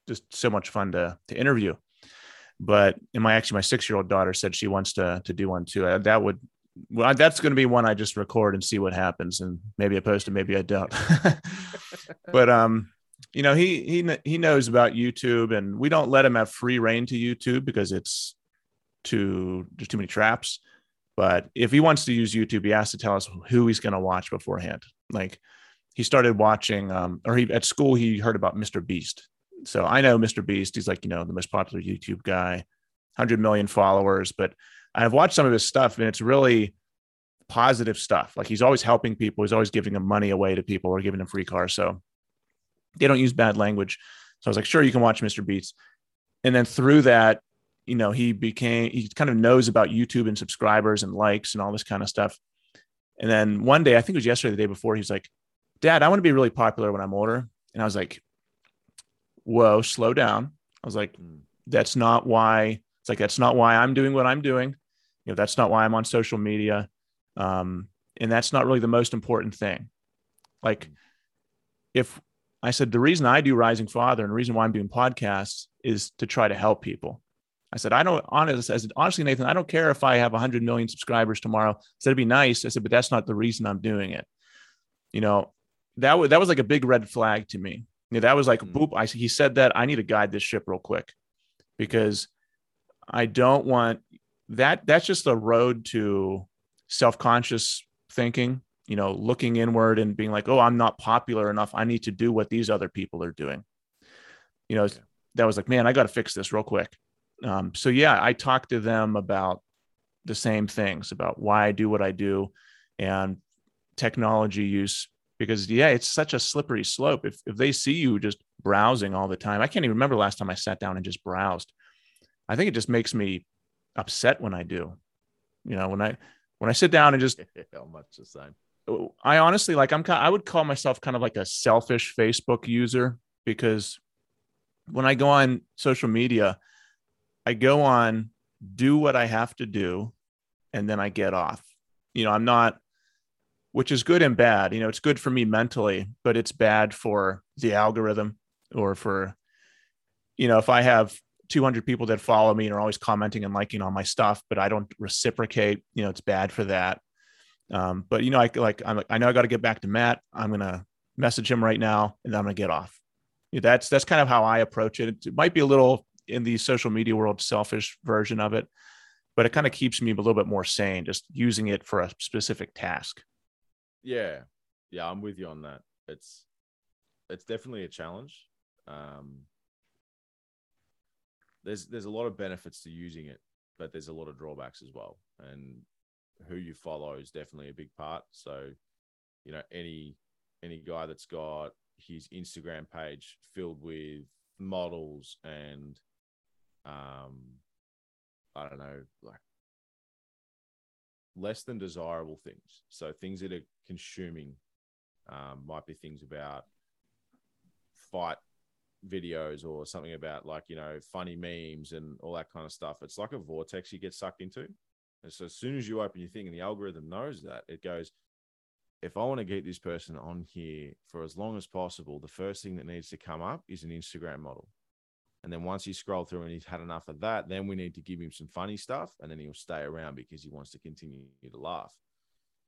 [0.07, 1.75] just so much fun to to interview.
[2.63, 5.49] But in my actually my six year old daughter said she wants to to do
[5.49, 5.85] one too.
[5.85, 6.39] Uh, that would
[6.91, 9.97] well that's going to be one I just record and see what happens, and maybe
[9.97, 10.93] I post it, maybe I don't.
[12.31, 12.91] but um,
[13.33, 16.77] you know he he he knows about YouTube, and we don't let him have free
[16.77, 18.35] reign to YouTube because it's
[19.03, 20.59] too there's too many traps.
[21.17, 23.93] But if he wants to use YouTube, he has to tell us who he's going
[23.93, 24.83] to watch beforehand.
[25.11, 25.39] Like
[25.93, 28.85] he started watching, um, or he at school he heard about Mr.
[28.85, 29.27] Beast.
[29.65, 30.45] So I know Mr.
[30.45, 30.75] Beast.
[30.75, 32.65] He's like you know the most popular YouTube guy,
[33.17, 34.31] hundred million followers.
[34.31, 34.53] But
[34.93, 36.73] I've watched some of his stuff, and it's really
[37.47, 38.33] positive stuff.
[38.37, 39.43] Like he's always helping people.
[39.43, 41.73] He's always giving them money away to people or giving them free cars.
[41.73, 42.01] So
[42.97, 43.97] they don't use bad language.
[44.39, 45.45] So I was like, sure, you can watch Mr.
[45.45, 45.75] Beast.
[46.43, 47.41] And then through that,
[47.85, 51.61] you know, he became, he kind of knows about YouTube and subscribers and likes and
[51.61, 52.37] all this kind of stuff.
[53.19, 55.29] And then one day, I think it was yesterday, the day before, he's like,
[55.81, 57.47] Dad, I want to be really popular when I'm older.
[57.73, 58.21] And I was like,
[59.43, 60.51] Whoa, slow down.
[60.83, 61.37] I was like, hmm.
[61.67, 62.81] That's not why.
[63.01, 64.75] It's like, that's not why I'm doing what I'm doing.
[65.25, 66.89] You know, that's not why I'm on social media.
[67.37, 67.87] Um,
[68.19, 69.89] and that's not really the most important thing.
[70.61, 70.89] Like,
[71.93, 72.19] if
[72.61, 75.67] I said the reason I do Rising Father and the reason why I'm doing podcasts
[75.83, 77.21] is to try to help people.
[77.73, 80.61] I said, I don't honest as honestly, Nathan, I don't care if I have 100
[80.61, 81.71] million subscribers tomorrow.
[81.71, 82.65] I said it'd be nice.
[82.65, 84.27] I said, but that's not the reason I'm doing it.
[85.13, 85.53] You know,
[85.97, 87.85] that was that was like a big red flag to me.
[88.11, 88.77] You know, that was like, mm-hmm.
[88.77, 88.89] boop.
[88.95, 91.13] I he said that I need to guide this ship real quick
[91.77, 92.27] because
[93.09, 94.01] I don't want
[94.49, 94.85] that.
[94.85, 96.47] That's just the road to
[96.87, 98.61] self-conscious thinking.
[98.87, 101.71] You know, looking inward and being like, oh, I'm not popular enough.
[101.73, 103.63] I need to do what these other people are doing.
[104.67, 104.93] You know, yeah.
[105.35, 106.93] that was like, man, I got to fix this real quick
[107.43, 109.61] um, so yeah, I talked to them about
[110.25, 112.51] the same things about why I do what I do
[112.99, 113.37] and
[113.97, 115.07] technology use
[115.41, 117.25] because yeah, it's such a slippery slope.
[117.25, 120.37] If if they see you just browsing all the time, I can't even remember last
[120.37, 121.73] time I sat down and just browsed.
[122.47, 123.47] I think it just makes me
[123.95, 124.93] upset when I do.
[125.65, 126.15] You know, when I
[126.59, 127.39] when I sit down and just
[127.73, 128.55] how much the same.
[129.23, 133.17] I honestly like I'm I would call myself kind of like a selfish Facebook user
[133.43, 133.99] because
[134.91, 136.59] when I go on social media,
[137.47, 138.29] I go on,
[138.75, 140.13] do what I have to do,
[140.71, 141.63] and then I get off.
[142.13, 142.77] You know, I'm not,
[143.71, 144.73] which is good and bad.
[144.73, 148.37] You know, it's good for me mentally, but it's bad for the algorithm
[148.73, 149.35] or for,
[150.37, 151.17] you know, if I have
[151.49, 154.57] 200 people that follow me and are always commenting and liking on my stuff, but
[154.57, 156.99] I don't reciprocate, you know, it's bad for that.
[157.71, 159.87] Um, but you know, I like, I'm, I know I got to get back to
[159.87, 160.19] Matt.
[160.33, 162.97] I'm going to message him right now and then I'm going to get off.
[163.53, 165.25] That's, that's kind of how I approach it.
[165.25, 168.67] It might be a little in the social media world selfish version of it
[169.35, 172.01] but it kind of keeps me a little bit more sane just using it for
[172.01, 173.21] a specific task
[174.03, 174.39] yeah.
[174.91, 175.81] Yeah i'm with you on that.
[176.07, 176.45] It's
[177.29, 178.47] it's definitely a challenge.
[178.87, 179.41] Um
[181.63, 183.39] there's there's a lot of benefits to using it
[183.77, 185.17] but there's a lot of drawbacks as well.
[185.39, 185.81] And
[186.47, 188.23] who you follow is definitely a big part.
[188.31, 188.69] So
[189.45, 190.17] you know any
[190.63, 194.25] any guy that's got his instagram page filled with
[194.59, 195.99] models and
[196.85, 197.37] um,
[198.55, 199.39] I don't know, like
[201.35, 202.83] less than desirable things.
[202.89, 204.53] So things that are consuming
[205.29, 206.65] um, might be things about
[208.11, 208.37] fight
[209.07, 212.97] videos or something about like you know funny memes and all that kind of stuff.
[213.01, 214.67] It's like a vortex you get sucked into.
[215.23, 217.83] And so as soon as you open your thing and the algorithm knows that, it
[217.83, 218.11] goes,
[219.01, 222.27] if I want to get this person on here for as long as possible, the
[222.27, 224.67] first thing that needs to come up is an Instagram model.
[225.43, 227.95] And then once you scroll through and he's had enough of that, then we need
[227.95, 230.79] to give him some funny stuff, and then he'll stay around because he wants to
[230.79, 231.93] continue to laugh.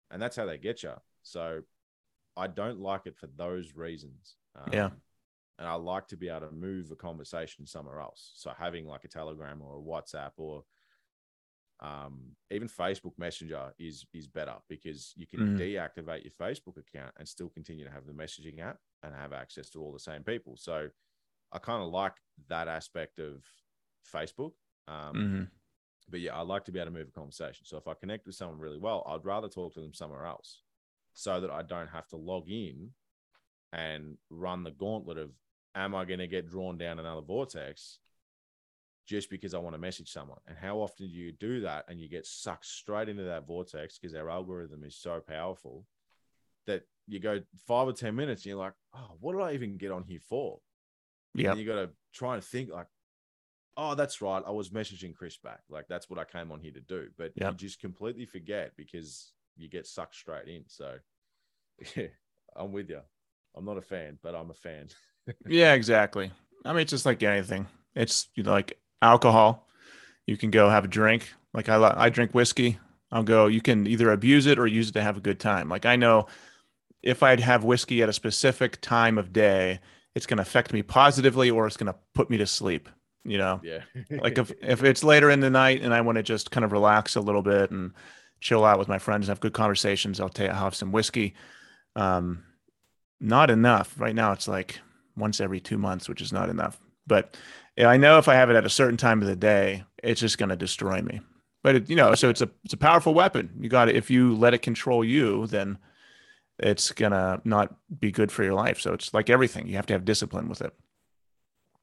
[0.09, 0.93] And that's how they get you.
[1.21, 1.61] So
[2.35, 4.35] I don't like it for those reasons.
[4.55, 4.89] Um, yeah.
[5.59, 8.31] And I like to be able to move a conversation somewhere else.
[8.35, 10.63] So having like a Telegram or a WhatsApp or
[11.79, 15.59] um, even Facebook Messenger is is better because you can mm.
[15.59, 19.69] deactivate your Facebook account and still continue to have the messaging app and have access
[19.71, 20.55] to all the same people.
[20.55, 20.87] So
[21.53, 22.13] I kind of like
[22.49, 23.43] that aspect of
[24.11, 24.53] Facebook.
[24.87, 25.43] Um, mm-hmm.
[26.09, 27.65] But yeah, I like to be able to move a conversation.
[27.65, 30.61] So if I connect with someone really well, I'd rather talk to them somewhere else
[31.13, 32.89] so that I don't have to log in
[33.71, 35.31] and run the gauntlet of
[35.75, 37.99] am I going to get drawn down another vortex
[39.07, 40.39] just because I want to message someone?
[40.47, 43.97] And how often do you do that and you get sucked straight into that vortex
[43.97, 45.85] because our algorithm is so powerful
[46.67, 49.77] that you go five or 10 minutes and you're like, oh, what did I even
[49.77, 50.59] get on here for?
[51.33, 51.55] Yeah.
[51.55, 52.87] You got to try and think like,
[53.77, 54.43] oh, that's right.
[54.45, 55.61] I was messaging Chris back.
[55.69, 57.07] Like that's what I came on here to do.
[57.17, 57.53] But yep.
[57.53, 60.63] you just completely forget because you get sucked straight in.
[60.67, 60.95] So
[61.95, 62.07] yeah,
[62.55, 63.01] I'm with you.
[63.55, 64.87] I'm not a fan, but I'm a fan.
[65.47, 66.31] yeah, exactly.
[66.65, 67.67] I mean, it's just like anything.
[67.95, 69.67] It's you know, like alcohol.
[70.25, 71.33] You can go have a drink.
[71.53, 72.79] Like I, I drink whiskey.
[73.11, 73.47] I'll go.
[73.47, 75.69] You can either abuse it or use it to have a good time.
[75.69, 76.27] Like I know
[77.03, 79.81] if I'd have whiskey at a specific time of day,
[80.15, 82.89] it's going to affect me positively or it's going to put me to sleep
[83.23, 83.61] you know?
[83.63, 83.79] Yeah.
[84.21, 86.71] Like if if it's later in the night and i want to just kind of
[86.71, 87.93] relax a little bit and
[88.39, 91.33] chill out with my friends and have good conversations i'll take I'll have some whiskey.
[91.95, 92.43] Um
[93.19, 93.97] not enough.
[93.97, 94.79] Right now it's like
[95.15, 96.79] once every two months which is not enough.
[97.07, 97.37] But
[97.77, 100.37] i know if i have it at a certain time of the day it's just
[100.37, 101.21] going to destroy me.
[101.63, 103.49] But it, you know so it's a it's a powerful weapon.
[103.59, 105.77] You got it if you let it control you then
[106.59, 108.79] it's gonna not be good for your life.
[108.79, 110.73] So it's like everything; you have to have discipline with it.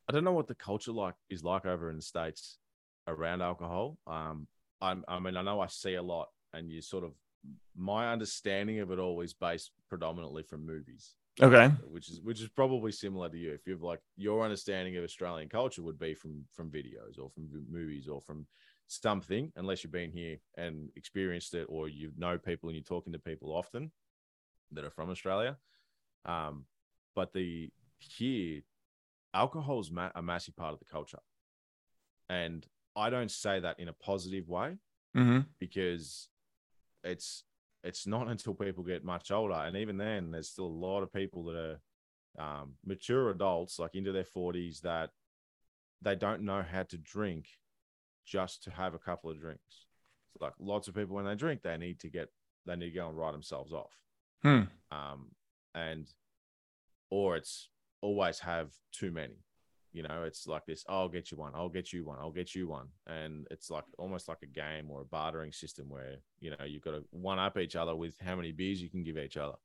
[0.09, 2.59] I don't know what the culture like is like over in the states
[3.07, 3.97] around alcohol.
[4.07, 4.47] Um,
[4.81, 7.13] I'm, I mean, I know I see a lot, and you sort of
[7.77, 11.15] my understanding of it all is based predominantly from movies.
[11.41, 13.53] Okay, which is which is probably similar to you.
[13.53, 17.49] If you've like your understanding of Australian culture would be from from videos or from
[17.71, 18.47] movies or from
[18.89, 23.13] something unless you've been here and experienced it or you know people and you're talking
[23.13, 23.93] to people often
[24.73, 25.57] that are from Australia.
[26.25, 26.67] Um,
[27.15, 28.63] but the here,
[29.35, 31.21] alcohol is ma- a massive part of the culture,
[32.29, 34.77] and I don't say that in a positive way
[35.17, 35.41] Mm-hmm.
[35.59, 36.29] because
[37.03, 37.43] it's
[37.83, 41.13] it's not until people get much older, and even then, there's still a lot of
[41.13, 41.81] people that are
[42.39, 45.11] um, mature adults, like into their forties, that
[46.03, 47.47] they don't know how to drink
[48.25, 49.87] just to have a couple of drinks.
[50.41, 52.29] Like lots of people, when they drink, they need to get
[52.67, 53.93] they need to go and write themselves off,
[54.43, 54.63] Hmm.
[54.91, 55.31] um,
[55.75, 56.09] and
[57.11, 57.69] or it's
[58.01, 59.45] always have too many.
[59.93, 60.85] You know, it's like this.
[60.89, 61.53] Oh, I'll get you one.
[61.55, 62.19] I'll get you one.
[62.21, 62.87] I'll get you one.
[63.09, 66.83] And it's like almost like a game or a bartering system where you know you've
[66.83, 69.57] got to one up each other with how many beers you can give each other.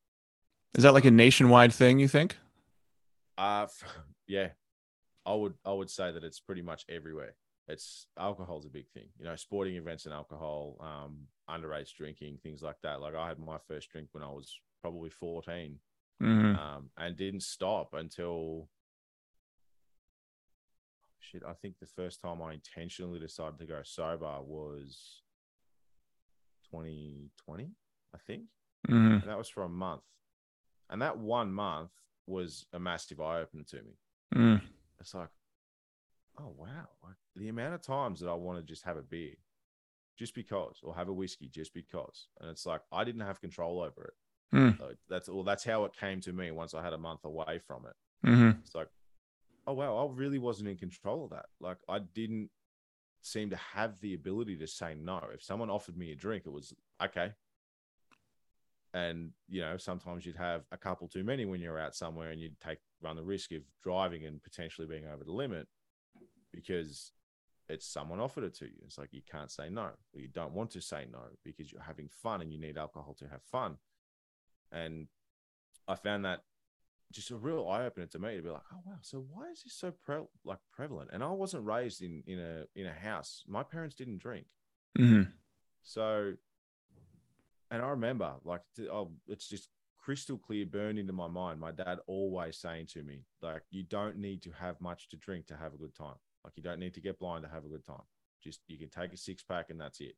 [0.75, 1.99] Is that like a nationwide thing?
[1.99, 2.38] You think?
[3.38, 3.67] Uh
[4.27, 4.49] yeah,
[5.25, 7.35] I would I would say that it's pretty much everywhere.
[7.67, 9.09] It's alcohol's a big thing.
[9.17, 13.01] You know, sporting events and alcohol, um, underage drinking, things like that.
[13.01, 15.79] Like I had my first drink when I was probably fourteen,
[16.23, 16.55] Mm-hmm.
[16.55, 18.69] um, and didn't stop until
[21.19, 21.41] shit.
[21.45, 25.23] I think the first time I intentionally decided to go sober was
[26.71, 27.71] 2020,
[28.13, 28.43] I think,
[28.87, 29.13] Mm-hmm.
[29.13, 30.03] and that was for a month.
[30.91, 31.89] And that one month
[32.27, 33.97] was a massive eye opener to me.
[34.35, 34.61] Mm.
[34.99, 35.29] It's like,
[36.39, 39.33] oh wow, like the amount of times that I want to just have a beer,
[40.19, 43.81] just because, or have a whiskey just because, and it's like I didn't have control
[43.81, 44.13] over it.
[44.53, 44.77] Mm.
[44.77, 47.60] So that's well, that's how it came to me once I had a month away
[47.65, 48.27] from it.
[48.27, 48.60] Mm-hmm.
[48.62, 48.88] It's like,
[49.67, 51.45] oh wow, I really wasn't in control of that.
[51.60, 52.49] Like I didn't
[53.21, 55.21] seem to have the ability to say no.
[55.34, 57.31] If someone offered me a drink, it was okay.
[58.93, 62.39] And you know, sometimes you'd have a couple too many when you're out somewhere, and
[62.39, 65.67] you'd take run the risk of driving and potentially being over the limit
[66.53, 67.12] because
[67.67, 68.79] it's someone offered it to you.
[68.86, 71.81] It's like you can't say no, or you don't want to say no because you're
[71.81, 73.77] having fun and you need alcohol to have fun.
[74.71, 75.08] And
[75.88, 76.41] I found that
[77.12, 79.63] just a real eye opener to me to be like, oh wow, so why is
[79.63, 81.12] this so pre- like prevalent?
[81.13, 83.43] And I wasn't raised in in a in a house.
[83.47, 84.47] My parents didn't drink,
[84.97, 85.30] Mm-hmm.
[85.84, 86.34] so.
[87.71, 91.60] And I remember, like, oh, it's just crystal clear, burned into my mind.
[91.60, 95.47] My dad always saying to me, like, you don't need to have much to drink
[95.47, 96.15] to have a good time.
[96.43, 98.04] Like, you don't need to get blind to have a good time.
[98.43, 100.15] Just you can take a six pack and that's it.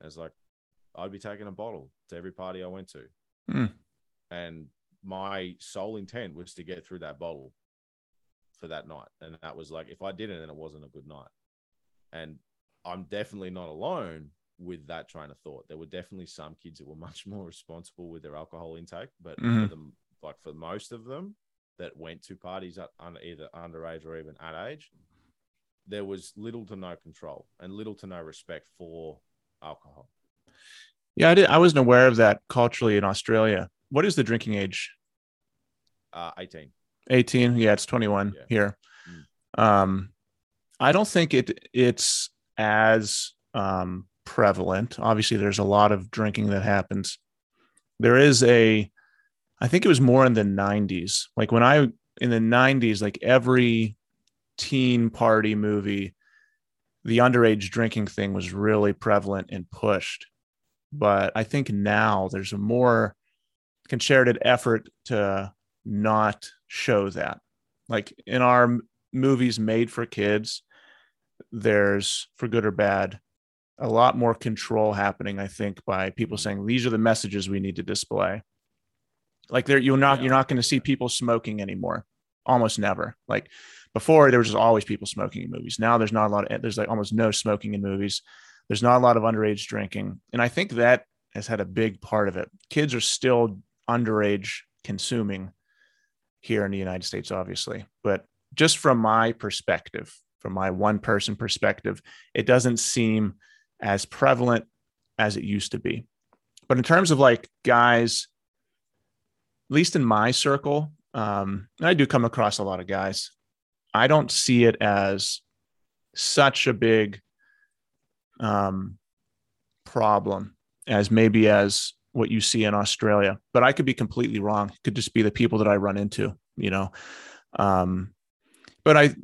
[0.00, 0.30] And it's like,
[0.94, 3.00] I'd be taking a bottle to every party I went to.
[3.50, 3.72] Mm.
[4.30, 4.66] And
[5.02, 7.52] my sole intent was to get through that bottle
[8.58, 9.08] for that night.
[9.20, 11.28] And that was like, if I didn't, then it wasn't a good night.
[12.12, 12.36] And
[12.84, 15.68] I'm definitely not alone with that train of thought.
[15.68, 19.38] There were definitely some kids that were much more responsible with their alcohol intake, but
[19.38, 19.62] Mhm.
[19.62, 21.36] for them, like for most of them
[21.78, 24.90] that went to parties at under, either underage or even at age,
[25.86, 29.20] there was little to no control and little to no respect for
[29.62, 30.10] alcohol.
[31.18, 31.46] Yeah, I did.
[31.46, 33.68] I wasn't aware of that culturally in Australia.
[33.90, 34.92] What is the drinking age?
[36.12, 36.70] Uh, 18.
[37.10, 38.42] 18 yeah it's 21 Yeah.
[38.48, 38.78] here
[39.08, 39.62] Mm.
[39.62, 40.08] um
[40.80, 42.28] i don't think it it's
[42.58, 47.18] as um prevalent obviously there's a lot of drinking that happens
[47.98, 48.90] there is a
[49.60, 51.76] i think it was more in the 90s like when i
[52.20, 53.96] in the 90s like every
[54.58, 56.14] teen party movie
[57.04, 60.26] the underage drinking thing was really prevalent and pushed
[60.92, 63.14] but i think now there's a more
[63.88, 65.52] concerted effort to
[65.84, 67.40] not show that.
[67.88, 68.78] Like in our
[69.12, 70.62] movies made for kids,
[71.50, 73.18] there's for good or bad
[73.80, 75.38] a lot more control happening.
[75.38, 76.42] I think by people mm-hmm.
[76.42, 78.42] saying these are the messages we need to display.
[79.50, 82.04] Like there, you're not you're not going to see people smoking anymore.
[82.44, 83.16] Almost never.
[83.28, 83.48] Like
[83.94, 85.78] before, there was just always people smoking in movies.
[85.78, 88.22] Now there's not a lot of there's like almost no smoking in movies.
[88.68, 91.04] There's not a lot of underage drinking, and I think that
[91.34, 92.50] has had a big part of it.
[92.70, 95.50] Kids are still underage consuming
[96.40, 97.86] here in the United States, obviously.
[98.02, 102.00] But just from my perspective, from my one person perspective,
[102.34, 103.34] it doesn't seem
[103.80, 104.66] as prevalent
[105.18, 106.06] as it used to be.
[106.68, 108.28] But in terms of like guys,
[109.70, 113.30] at least in my circle, um, I do come across a lot of guys,
[113.92, 115.40] I don't see it as
[116.14, 117.20] such a big
[118.40, 118.98] um,
[119.84, 124.70] problem as maybe as what you see in Australia, but I could be completely wrong.
[124.70, 126.90] It could just be the people that I run into, you know.
[127.58, 128.14] Um,
[128.84, 129.14] but I,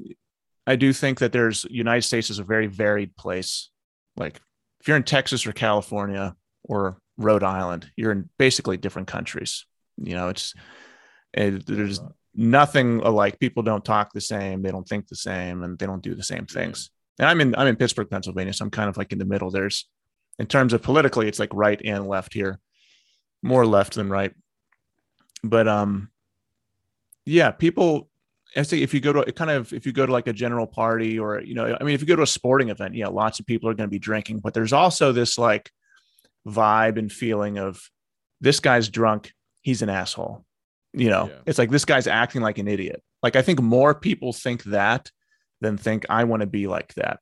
[0.66, 3.70] I do think that there's United States is a very varied place.
[4.16, 4.40] Like
[4.80, 9.66] if you're in Texas or California or Rhode Island, you're in basically different countries.
[9.96, 10.54] You know, it's
[11.32, 12.00] it, there's
[12.34, 13.38] nothing alike.
[13.38, 16.22] People don't talk the same, they don't think the same, and they don't do the
[16.22, 16.90] same things.
[17.18, 19.50] And I'm in I'm in Pittsburgh, Pennsylvania, so I'm kind of like in the middle.
[19.50, 19.88] There's
[20.38, 22.58] in terms of politically, it's like right and left here,
[23.42, 24.32] more left than right.
[25.42, 26.10] But um,
[27.24, 28.08] yeah, people.
[28.56, 30.66] I say if you go to kind of if you go to like a general
[30.66, 33.40] party or you know, I mean, if you go to a sporting event, yeah, lots
[33.40, 35.70] of people are going to be drinking, but there's also this like
[36.46, 37.80] vibe and feeling of
[38.40, 40.44] this guy's drunk, he's an asshole.
[40.92, 41.38] You know, Yeah.
[41.46, 43.02] it's like this guy's acting like an idiot.
[43.24, 45.10] Like I think more people think that
[45.64, 47.18] than think I want to be like that,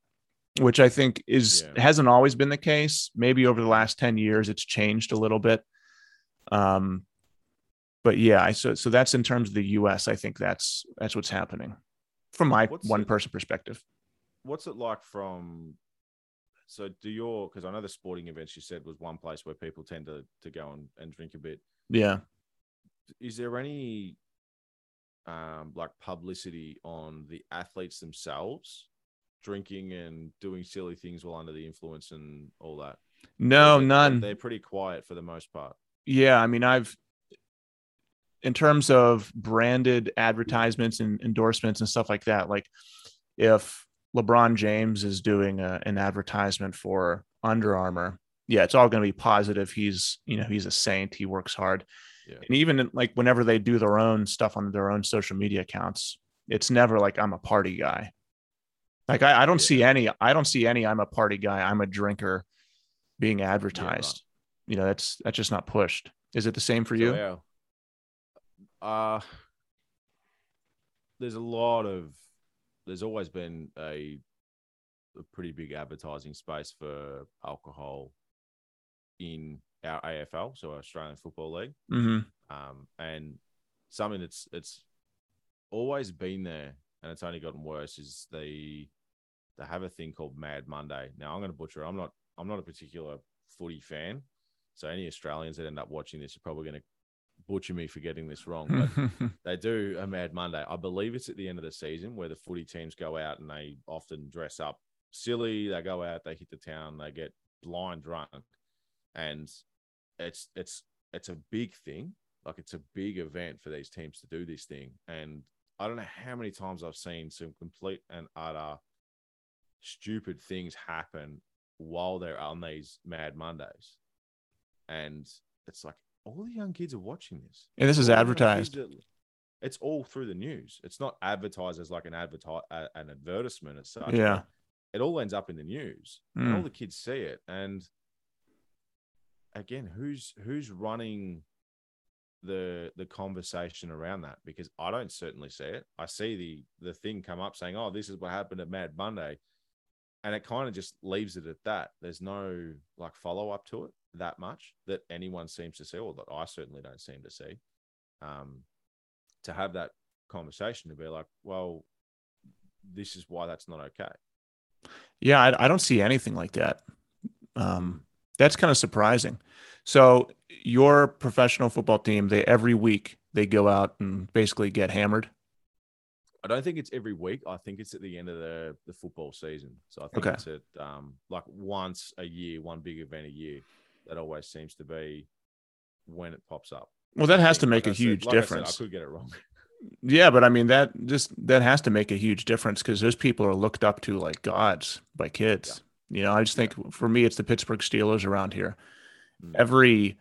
[0.61, 1.81] which I think is Yeah.
[1.83, 3.11] hasn't always been the case.
[3.15, 5.63] Maybe over the last 10 years it's changed a little bit.
[6.51, 7.07] Um
[8.05, 11.15] but yeah, I so so that's in terms of the US, I think that's that's
[11.17, 11.77] what's happening
[12.33, 13.83] from my What's one it- person perspective.
[14.43, 15.75] What's it like from?
[16.67, 19.55] So do your because I know the sporting events you said was one place where
[19.55, 21.61] people tend to to go and, and drink a bit.
[21.89, 22.21] Yeah.
[23.21, 24.17] Is there any
[25.27, 28.89] um like publicity on the athletes themselves
[29.45, 32.97] drinking and doing silly things while under the influence and all that?
[33.39, 34.21] No, Or they- none.
[34.21, 35.77] They're pretty quiet for the most part.
[36.07, 36.97] Yeah, I mean, I've
[38.43, 42.49] in terms of branded advertisements and endorsements and stuff like that.
[42.49, 42.67] Like,
[43.37, 48.19] if LeBron James is doing a, an advertisement for Under Armour,
[48.49, 49.71] yeah, it's all going to be positive.
[49.71, 51.15] He's, you know, he's a saint.
[51.15, 51.85] He works hard,
[52.29, 52.37] Yeah.
[52.47, 56.19] and even like whenever they do their own stuff on their own social media accounts,
[56.49, 58.13] it's never like I'm a party guy.
[59.09, 60.09] Like I, I don't see any.
[60.21, 60.87] I don't see any.
[60.87, 61.61] I'm a party guy.
[61.61, 62.45] I'm a drinker
[63.19, 64.23] being advertised.
[64.67, 66.11] You know, that's that's just not pushed.
[66.35, 67.15] Is it the same for So, you?
[67.15, 67.37] yeah.
[68.81, 69.21] Uh
[71.21, 72.13] there's a lot of
[72.87, 74.19] there's always been a,
[75.17, 78.11] a pretty big advertising space for alcohol
[79.21, 81.75] in our AFL, so Australian Football League.
[81.89, 82.19] hmm
[82.51, 83.39] Um, and
[83.91, 84.85] something that's it's
[85.71, 88.89] always been there and it's only gotten worse is they
[89.59, 91.11] they have a thing called Mad Monday.
[91.19, 91.89] Now I'm gonna butcher it.
[91.89, 93.19] I'm not I'm not a particular
[93.59, 94.23] footy fan.
[94.75, 96.83] So any Australians that end up watching this are probably gonna
[97.49, 98.69] butcher me for getting this wrong.
[98.69, 100.65] But they do a Mad Monday.
[100.67, 103.41] I believe it's at the end of the season where the footy teams go out
[103.41, 104.79] and they often dress up
[105.11, 105.69] silly.
[105.69, 108.29] They go out, they hit the town, they get blind drunk,
[109.15, 109.51] and
[110.19, 110.83] it's it's
[111.13, 112.15] it's a big thing.
[112.45, 114.91] Like it's a big event for these teams to do this thing.
[115.09, 115.43] And
[115.79, 118.79] I don't know how many times I've seen some complete and utter
[119.81, 121.41] stupid things happen
[121.79, 123.97] while they're on these Mad Mondays.
[124.89, 125.29] And
[125.67, 125.95] it's like
[126.25, 127.69] all the young kids are watching this.
[127.79, 128.77] and this is All advertised.
[128.77, 128.89] are-
[129.61, 130.81] It's all through the news.
[130.85, 134.13] It's not advertised as like an advertise an advertisement as such.
[134.15, 134.43] Yeah.
[134.93, 136.21] It all ends up in the news.
[136.35, 136.65] And all Mm.
[136.65, 137.41] the kids see it.
[137.49, 137.89] And
[139.55, 141.43] again, who's who's running
[142.43, 144.39] the the conversation around that?
[144.45, 145.87] Because I don't certainly see it.
[145.99, 146.37] I see
[146.81, 149.39] the the thing come up saying, "Oh, this is what happened at Mad Monday,"
[150.25, 151.91] and it kind of just leaves it at that.
[152.01, 156.15] There's no like follow up to it that much that anyone seems to see, or
[156.15, 157.59] that I certainly don't seem to see.
[158.21, 158.61] Um,
[159.45, 159.91] to have that
[160.29, 161.85] conversation to be like, well,
[162.95, 164.13] this is why that's not okay.
[165.21, 166.81] Yeah, I, I don't see anything like that.
[167.57, 168.03] Um,
[168.39, 169.39] that's kind of surprising.
[169.85, 170.31] So
[170.65, 175.29] your professional football team, they every week they go out and basically get hammered.
[176.45, 177.41] I don't think it's every week.
[177.47, 179.77] I think it's at the end of the, the football season.
[179.89, 180.35] So I think Okay.
[180.35, 183.61] it's at um, like once a year, one big event a year.
[184.09, 185.29] That always seems to be
[186.07, 186.91] when it pops up.
[187.15, 188.75] Well, that has to make Like a I said- huge like I said, difference.
[188.75, 189.31] I, could get it wrong.
[190.03, 193.15] Yeah, but I mean that just that has to make a huge difference because those
[193.17, 195.83] people are looked up to like gods by kids.
[196.13, 198.77] You know, I just think for me, it's the Pittsburgh Steelers around here.
[199.43, 199.57] Mm.
[199.57, 200.19] Every,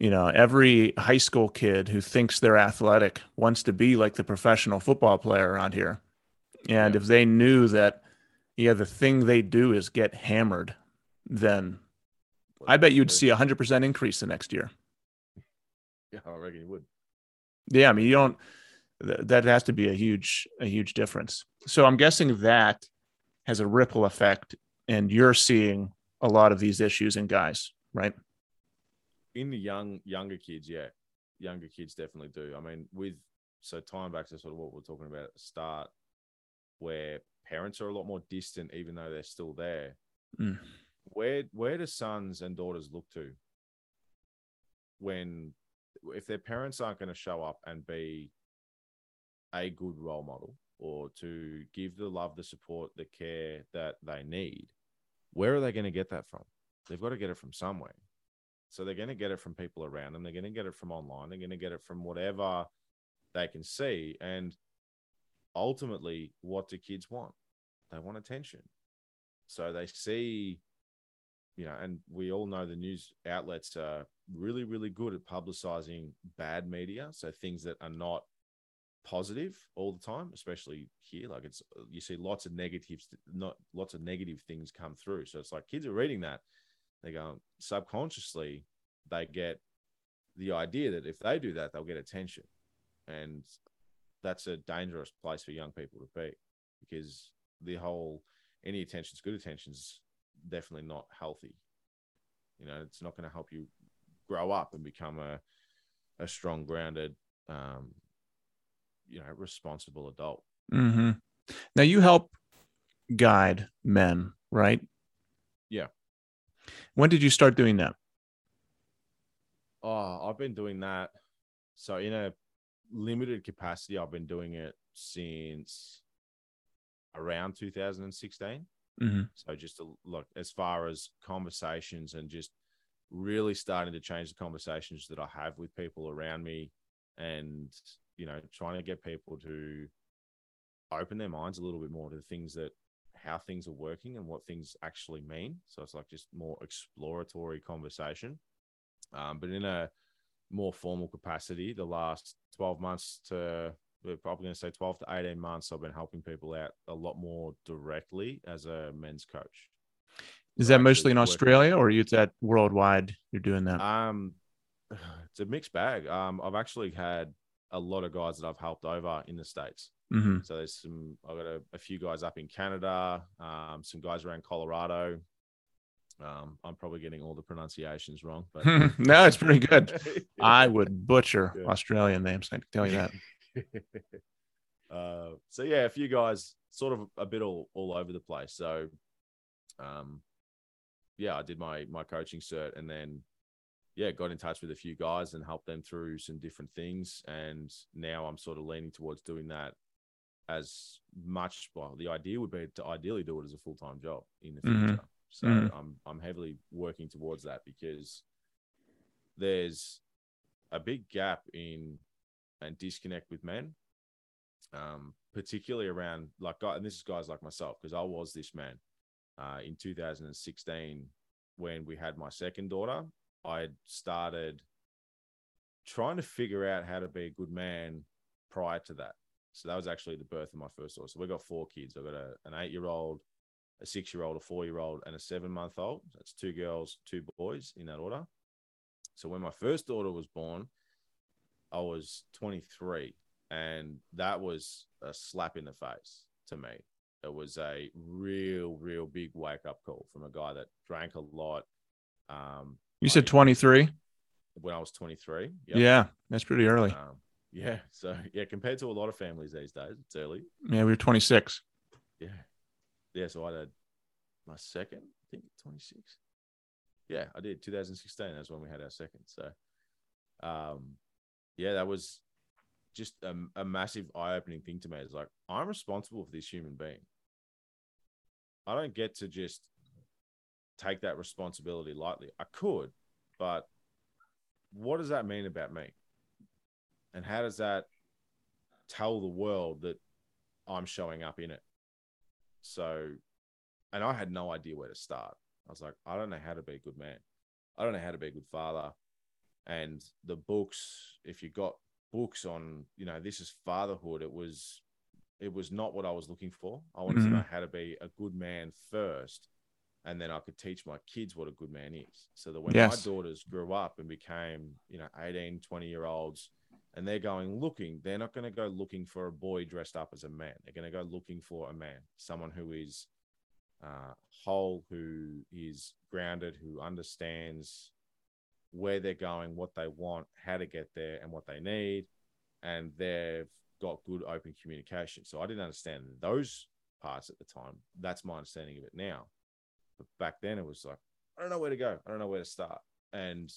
[0.00, 4.24] you know, every high school kid who thinks they're athletic wants to be like the
[4.24, 6.00] professional football player around here.
[6.68, 7.00] And Yeah.
[7.00, 8.02] if they knew that,
[8.56, 10.74] yeah, the thing they do is get hammered,
[11.26, 11.78] then
[12.66, 14.70] I bet you'd see a hundred percent increase the next year.
[16.10, 16.84] Yeah, I reckon you would.
[17.68, 18.36] Yeah, I mean, you don't.
[19.00, 21.44] That has to be a huge, a huge difference.
[21.66, 22.86] So I'm guessing that
[23.44, 24.54] has a ripple effect,
[24.92, 28.14] and you're seeing a lot of these issues in guys, right?
[29.34, 30.86] in the young younger kids, yeah,
[31.38, 32.54] younger kids definitely do.
[32.56, 33.14] I mean, with
[33.60, 35.88] so time back to sort of what we we're talking about at the start,
[36.78, 39.96] where parents are a lot more distant, even though they're still there.
[40.40, 40.58] Mm.
[41.04, 43.32] Where where do sons and daughters look to
[44.98, 45.52] when
[46.14, 48.30] if their parents aren't going to show up and be
[49.54, 54.22] a good role model or to give the love, the support, the care that they
[54.24, 54.66] need,
[55.32, 56.44] where are they going to get that from?
[56.88, 57.94] They've got to get it from somewhere.
[58.68, 60.22] So they're going to get it from people around them.
[60.22, 61.28] They're going to get it from online.
[61.28, 62.66] They're going to get it from whatever
[63.34, 64.16] they can see.
[64.20, 64.56] And
[65.54, 67.32] ultimately, what do kids want?
[67.90, 68.60] They want attention.
[69.46, 70.60] So they see,
[71.56, 76.12] you know, and we all know the news outlets are really, really good at publicizing
[76.38, 77.08] bad media.
[77.12, 78.24] So things that are not
[79.04, 81.28] positive all the time, especially here.
[81.28, 85.26] Like it's you see lots of negatives, not lots of negative things come through.
[85.26, 86.40] So it's like kids are reading that,
[87.02, 88.64] they go subconsciously,
[89.10, 89.60] they get
[90.36, 92.44] the idea that if they do that, they'll get attention,
[93.08, 93.42] and
[94.22, 96.30] that's a dangerous place for young people to be
[96.80, 97.30] because
[97.60, 98.22] the whole
[98.64, 100.00] any attention's good attention's
[100.48, 101.54] definitely not healthy.
[102.58, 103.66] You know, it's not going to help you
[104.28, 105.40] grow up and become a
[106.18, 107.16] a strong, grounded,
[107.48, 107.94] um,
[109.08, 110.42] you know responsible adult.
[110.72, 111.10] Mm-hmm.
[111.76, 112.30] now you help
[113.14, 114.80] guide men right?
[115.70, 115.86] Yeah.
[116.94, 117.94] When did you start doing that?
[119.82, 121.10] Oh i've been doing that.
[121.74, 122.32] So in a
[122.92, 126.02] limited capacity i've been doing it since
[127.14, 128.66] around 2016
[129.00, 129.22] mm-hmm.
[129.34, 132.50] so just to look as far as conversations and just
[133.10, 136.70] really starting to change the conversations that i have with people around me
[137.18, 137.70] and
[138.16, 139.86] you know, trying to get people to
[140.92, 142.70] open their minds a little bit more to the things that
[143.14, 145.56] how things are working and what things actually mean.
[145.68, 148.38] So it's like just more exploratory conversation.
[149.12, 149.90] Um, but in a
[150.50, 153.72] more formal capacity, the last 12 months to
[154.04, 156.94] we're probably going to say 12 to 18 months, I've been helping people out a
[156.94, 159.70] lot more directly as a men's coach.
[160.56, 163.80] Is that mostly in Australia or are you that worldwide you're doing that?
[163.80, 164.32] Um,
[164.90, 166.06] it's a mixed bag.
[166.08, 167.32] Um, I've actually had
[167.72, 169.90] a lot of guys that I've helped over in the states.
[170.12, 170.38] Mm-hmm.
[170.42, 174.24] So there's some I've got a, a few guys up in Canada, um, some guys
[174.24, 175.18] around Colorado.
[176.22, 178.64] Um, I'm probably getting all the pronunciations wrong, but
[178.98, 179.98] no, it's pretty good.
[180.16, 180.22] yeah.
[180.40, 181.64] I would butcher Yeah.
[181.64, 182.48] Australian names.
[182.52, 183.10] I can tell you that.
[184.94, 188.52] uh, so yeah, a few guys, sort of a bit all all over the place.
[188.52, 188.88] So,
[189.78, 190.20] um,
[191.16, 193.22] yeah, I did my my coaching cert, and then
[193.94, 197.22] yeah, got in touch with a few guys and helped them through some different things.
[197.28, 199.74] And now I'm sort of leaning towards doing that
[200.48, 201.70] as much.
[201.74, 204.54] Well, the idea would be to ideally do it as a full time job in
[204.54, 204.88] the Mhm.
[204.88, 205.08] future.
[205.30, 205.70] So Mhm.
[205.74, 208.22] I'm I'm heavily working towards that because
[209.36, 210.00] there's
[210.70, 211.98] a big gap in
[212.60, 213.74] and disconnect with men,
[214.72, 218.78] um, particularly around like and this is guys like myself because I was this man
[219.38, 221.08] uh, in 2016
[221.56, 223.04] when we had my second daughter.
[223.44, 224.62] I started
[225.86, 228.04] trying to figure out how to be a good man
[228.50, 229.12] prior to that.
[229.52, 231.08] So that was actually the birth of my first daughter.
[231.08, 231.96] So we got four kids.
[231.96, 233.20] I've got a, an eight year old,
[233.82, 236.02] a six year old, a four year old, and a seven month old.
[236.14, 238.24] That's two girls, two boys in that order.
[239.14, 240.68] So when my first daughter was born,
[241.70, 243.14] I was 23,
[243.50, 246.70] and that was a slap in the face to me.
[247.22, 251.20] It was a real, real big wake up call from a guy that drank a
[251.20, 251.64] lot.
[252.28, 253.88] Um, You said 23.
[254.54, 255.52] when I was 23.
[255.66, 255.76] Yep.
[255.76, 256.90] Yeah, that's pretty early.
[256.90, 257.16] Um,
[257.52, 257.78] yeah.
[257.90, 260.42] So yeah, compared to a lot of families these days, it's early.
[260.68, 261.62] Yeah, we were 26.
[262.20, 262.28] Yeah.
[263.12, 263.26] Yeah.
[263.26, 263.68] So I had
[264.46, 266.00] my second, I think 26.
[267.08, 267.60] Yeah, I did.
[267.62, 268.34] 2016.
[268.36, 269.20] That's when we had our second.
[269.26, 269.50] So,
[270.42, 270.94] um,
[271.56, 272.20] yeah, that was
[272.94, 274.98] just a, a massive eye opening thing to me.
[274.98, 277.00] It's like, I'm responsible for this human being.
[278.66, 279.60] I don't get to just
[280.82, 282.30] take that responsibility lightly.
[282.38, 282.90] I could,
[283.38, 283.68] but
[284.72, 285.90] what does that mean about me?
[287.14, 287.86] And how does that
[288.88, 289.98] tell the world that
[290.66, 291.62] I'm showing up in it?
[292.62, 293.10] So,
[293.92, 295.36] and I had no idea where to start.
[295.68, 297.18] I was like, I don't know how to be a good man.
[297.76, 298.92] I don't know how to be a good father.
[299.66, 301.76] And the books, if you got
[302.12, 304.82] books on, you know, this is fatherhood, it was,
[305.40, 306.80] it was not what I was looking for.
[306.94, 307.28] I wanted Mhm.
[307.28, 309.48] to know how to be a good man first,
[310.04, 312.28] and then I could teach my kids what a good man is.
[312.34, 312.90] So that when Yes.
[312.90, 316.50] my daughters grew up and became, you know, 18, 20 year olds,
[316.94, 320.10] and they're going looking, they're not going to go looking for a boy dressed up
[320.12, 320.54] as a man.
[320.64, 323.06] They're going to go looking for a man, someone who is
[323.82, 327.92] uh, whole, who is grounded, who understands
[328.72, 332.06] where they're going, what they want, how to get there, and what they need.
[332.62, 333.48] And they've
[333.80, 335.24] got good open communication.
[335.24, 336.66] So I didn't understand those
[337.00, 337.76] parts at the time.
[338.00, 339.26] That's my understanding of it now.
[340.18, 340.98] But back then it was like,
[341.36, 341.98] I don't know where to go.
[342.06, 342.80] I don't know where to start.
[343.12, 343.52] And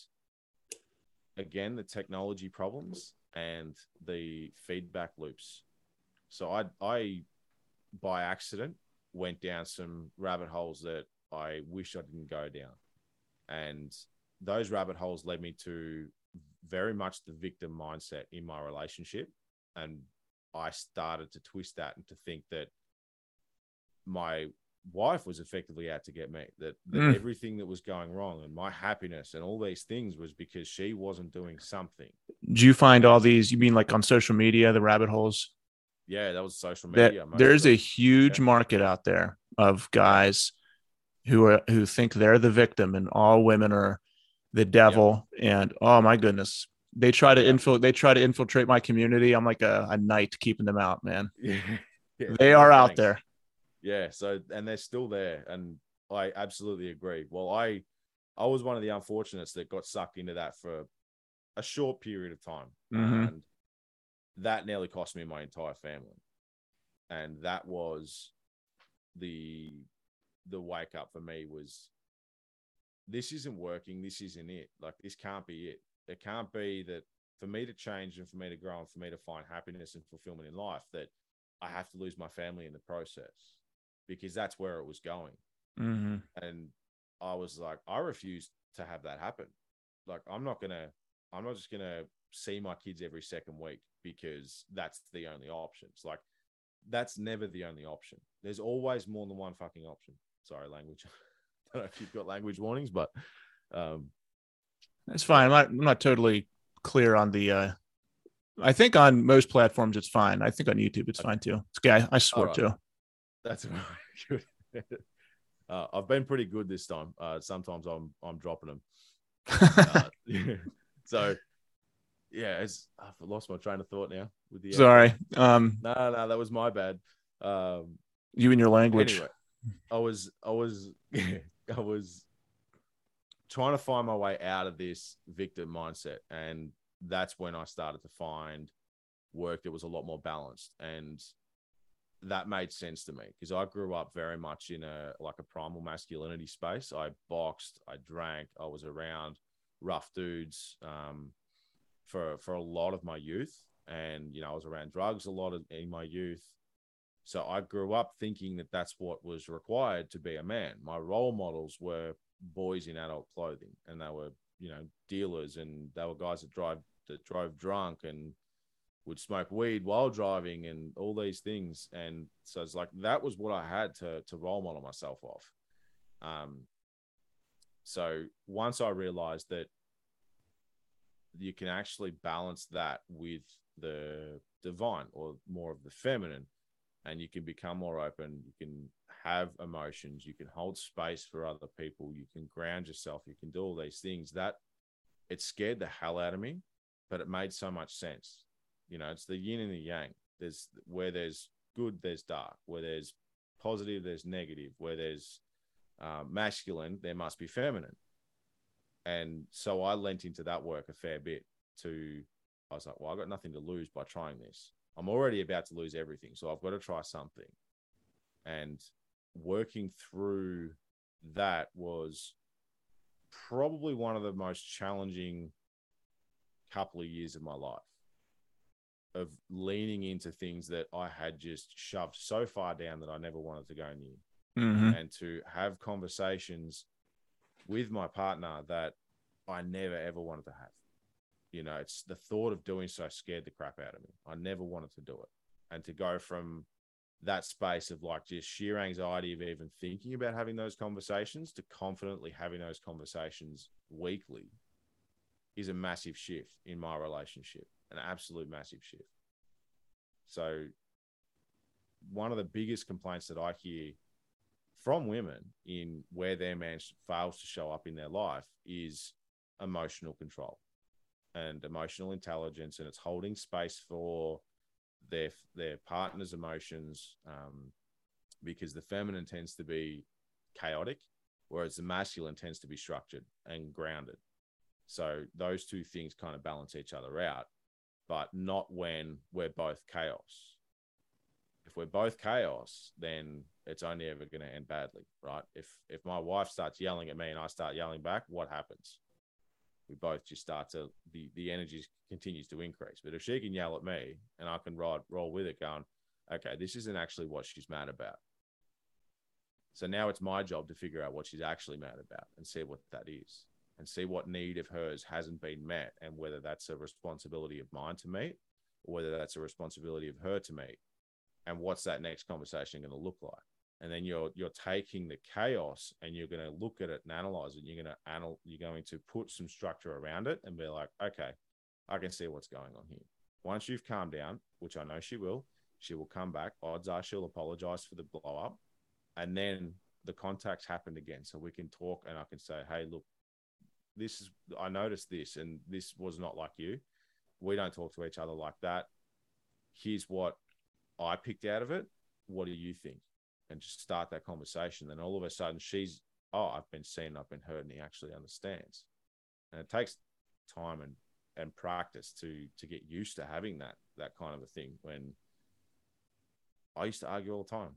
[1.37, 3.75] again, the technology problems and
[4.05, 5.63] the feedback loops.
[6.29, 7.23] So I I
[8.01, 8.75] by accident
[9.13, 12.73] went down some rabbit holes that I wish I didn't go down.
[13.47, 13.95] And
[14.41, 16.07] those rabbit holes led me to
[16.67, 19.29] very much the victim mindset in my relationship.
[19.75, 19.99] And
[20.53, 22.67] I started to twist that and to think that
[24.05, 24.47] my
[24.93, 26.45] wife was effectively out to get me.
[26.59, 27.15] That, that Mm.
[27.15, 30.93] everything that was going wrong and my happiness and all these things was because she
[30.93, 32.09] wasn't doing something.
[32.53, 33.51] Do you find all these?
[33.51, 35.51] You mean like on social media, the rabbit holes?
[36.07, 37.25] Yeah, that was social media.
[37.35, 38.45] there's a huge Yeah.
[38.45, 40.51] market out there of guys
[41.25, 43.99] who are who think they're the victim and all women are
[44.53, 45.27] the devil.
[45.41, 47.51] And oh my goodness, they try to Yeah.
[47.53, 49.33] infil they try to infiltrate my community.
[49.33, 51.31] I'm like a, a knight keeping them out, man.
[51.41, 51.57] Yeah.
[52.17, 53.19] Yeah, They are out there.
[53.85, 55.77] Yeah, so and they're still there, and
[56.09, 57.27] I absolutely agree.
[57.29, 57.83] Well, I
[58.35, 60.87] I was one of the unfortunates that got sucked into that for
[61.55, 63.27] a short period of time, Mhm.
[63.27, 63.43] and
[64.37, 66.19] that nearly cost me my entire family,
[67.11, 68.33] and that was
[69.15, 69.85] the
[70.47, 71.89] the wake up for me was
[73.07, 74.71] this isn't working, this isn't it.
[74.81, 75.81] Like this can't be it.
[76.07, 77.03] It can't be that
[77.39, 79.93] for me to change and for me to grow and for me to find happiness
[79.93, 81.09] and fulfillment in life that
[81.61, 83.53] I have to lose my family in the process
[84.07, 85.33] because that's where it was going.
[85.79, 86.21] Mhm.
[86.41, 86.69] And
[87.21, 89.45] I was like, I refuse to have that happen.
[90.07, 90.89] Like, I'm not gonna,
[91.33, 95.89] I'm not just gonna see my kids every second week because that's the only option.
[95.93, 96.19] It's like
[96.89, 98.19] that's never the only option.
[98.43, 100.13] There's always more than one fucking option.
[100.43, 101.03] Sorry, language.
[101.73, 103.09] I don't know if you've got language warnings, but
[103.73, 104.11] um,
[105.07, 105.45] That's fine.
[105.45, 106.47] I'm not, I'm not totally
[106.83, 107.51] clear on the.
[107.51, 107.71] uh
[108.61, 110.41] I think on most platforms it's fine.
[110.41, 111.61] I think on YouTube it's fine too.
[111.79, 111.89] Okay.
[111.91, 112.55] I, I swear Alright.
[112.55, 112.73] too.
[113.45, 113.65] That's
[114.27, 114.43] good.
[115.69, 117.13] uh, I've been pretty good this time.
[117.17, 118.81] Uh, sometimes I'm I'm dropping them.
[119.77, 120.09] Uh,
[121.03, 121.35] so
[122.31, 124.29] yeah, it's I've lost my train of thought now.
[124.51, 125.13] With the Sorry.
[125.37, 126.99] Um, no, no, that was my bad.
[127.41, 127.99] Um,
[128.33, 129.13] you and your language.
[129.13, 129.27] anyway,
[129.91, 132.25] I was I was I was
[133.51, 136.71] trying to find my way out of this victim mindset, and
[137.05, 138.71] that's when I started to find
[139.31, 141.21] work that was a lot more balanced and
[142.23, 145.43] that made sense to me because I grew up very much in a like a
[145.43, 146.91] primal masculinity space.
[146.95, 149.37] I boxed, I drank, I was around
[149.81, 151.31] rough dudes um,
[152.05, 155.31] for for a lot of my youth, and you know I was around drugs a
[155.31, 156.43] lot of, in my youth.
[157.23, 160.73] So I grew up thinking that that's what was required to be a man.
[160.83, 162.13] My role models were
[162.53, 166.53] boys in adult clothing, and they were you know dealers, and they were guys that
[166.53, 168.33] drive that drove drunk and
[169.05, 171.87] would smoke weed while driving and all these things.
[171.93, 175.51] And so it's like that was what I had to to role model myself off.
[176.21, 176.61] Um,
[177.83, 179.67] so once I realized that
[181.37, 183.43] you can actually balance that with
[183.77, 186.47] the divine or more of the feminine,
[187.05, 188.89] and you can become more open, you can
[189.23, 193.51] have emotions, you can hold space for other people, you can ground yourself, you can
[193.51, 194.31] do all these things.
[194.31, 194.55] That
[195.29, 196.61] it scared the hell out of me,
[197.11, 198.44] but it made so much sense
[198.89, 200.09] you know it's the yin and the yang.
[200.39, 202.55] There's where there's good there's dark.
[202.65, 203.13] Where there's
[203.61, 204.71] positive there's negative.
[204.77, 205.41] Where there's
[206.01, 207.95] uh, masculine there must be feminine.
[209.05, 211.45] And so i lent into that work a fair bit
[211.81, 212.21] to
[212.71, 214.73] i was like well i've got nothing to lose by trying this.
[214.97, 217.45] I'm already about to lose everything so i've got to try something.
[218.45, 218.79] And
[219.35, 220.71] working through
[221.33, 222.35] that was
[223.49, 225.51] probably one of the most challenging
[226.71, 227.81] couple of years of my life
[229.15, 233.39] of leaning into things that I had just shoved so far down that I never
[233.39, 234.17] wanted to go near,
[234.57, 234.95] Mhm.
[234.95, 236.85] and to have conversations
[237.65, 238.95] with my partner that
[239.47, 240.73] I never ever wanted to have.
[241.51, 244.13] You know, it's the thought of doing so scared the crap out of me.
[244.25, 245.29] I never wanted to do it,
[245.71, 246.65] and to go from
[247.21, 251.63] that space of like just sheer anxiety of even thinking about having those conversations to
[251.63, 254.51] confidently having those conversations weekly
[255.55, 259.03] is a massive shift in my relationship, an absolute massive shift.
[260.27, 260.65] So,
[262.11, 263.93] one of the biggest complaints that I hear
[264.83, 269.13] from women in where their man fails to show up in their life is
[269.61, 270.59] emotional control
[271.33, 274.39] and emotional intelligence, and it's holding space for
[275.09, 277.71] their their partner's emotions, um,
[278.43, 280.05] because the feminine tends to be
[280.59, 280.99] chaotic,
[281.49, 284.17] whereas the masculine tends to be structured and grounded.
[284.87, 287.47] So those two things kind of balance each other out,
[288.07, 290.57] but not when we're both chaos.
[291.65, 295.43] If we're both chaos, then it's only ever going to end badly, right?
[295.55, 298.99] If if my wife starts yelling at me and I start yelling back, what happens?
[299.89, 303.01] We both just start to the the energy continues to increase.
[303.03, 305.85] But if she can yell at me and I can ride roll with it, going,
[306.31, 308.17] okay, this isn't actually what she's mad about.
[309.73, 312.63] So now it's my job to figure out what she's actually mad about and see
[312.63, 313.45] what that is
[313.77, 317.71] and see what need of hers hasn't been met and whether that's a responsibility of
[317.71, 318.35] mine to meet
[318.83, 320.77] or whether that's a responsibility of her to meet
[321.47, 323.33] and what's that next conversation going to look like?
[323.81, 327.11] And then you're you're taking the chaos and you're going to look at it and
[327.11, 330.57] analyze it you're going to anal- you're going to put some structure around it and
[330.57, 331.31] be like okay
[331.89, 333.03] i can see what's going on here.
[333.43, 335.45] Once you've calmed down which i know she will
[335.77, 336.53] she will come back.
[336.63, 338.57] Odds are she'll apologize for the blow up
[339.17, 339.73] and then
[340.05, 343.03] the contacts happened again so we can talk and i can say hey look
[343.97, 344.29] this is
[344.59, 346.79] i noticed this and this was not like you
[347.41, 348.85] we don't talk to each other like that
[349.73, 350.35] here's what
[350.99, 351.85] i picked out of it
[352.27, 352.97] what do you think
[353.49, 354.87] and just start that conversation.
[354.87, 356.01] Then all of a sudden she's,
[356.33, 358.83] oh, I've been seen, I've been heard, and he actually understands.
[359.51, 359.97] And it takes
[360.53, 360.93] time and
[361.37, 364.73] and practice to to get used to having that that kind of a thing.
[364.81, 365.13] When
[366.75, 367.75] I used to argue all the time.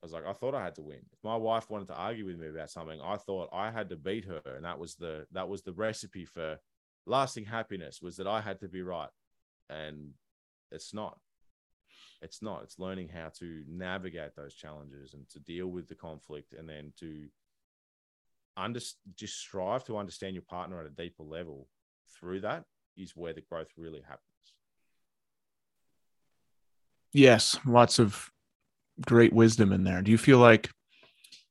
[0.00, 1.00] I was like, I thought I had to win.
[1.12, 3.96] If my wife wanted to argue with me about something, I thought I had to
[3.96, 6.58] beat her, and that was the that was the recipe for
[7.06, 8.00] lasting happiness.
[8.00, 9.08] Was that I had to be right,
[9.68, 10.12] and
[10.70, 11.18] it's not
[12.20, 16.52] it's not it's learning how to navigate those challenges and to deal with the conflict
[16.52, 17.26] and then to
[18.56, 18.80] under,
[19.14, 21.68] just strive to understand your partner at a deeper level
[22.18, 22.64] through that
[22.96, 24.24] is where the growth really happens
[27.12, 28.32] yes lots of
[29.06, 30.70] great wisdom in there do you feel like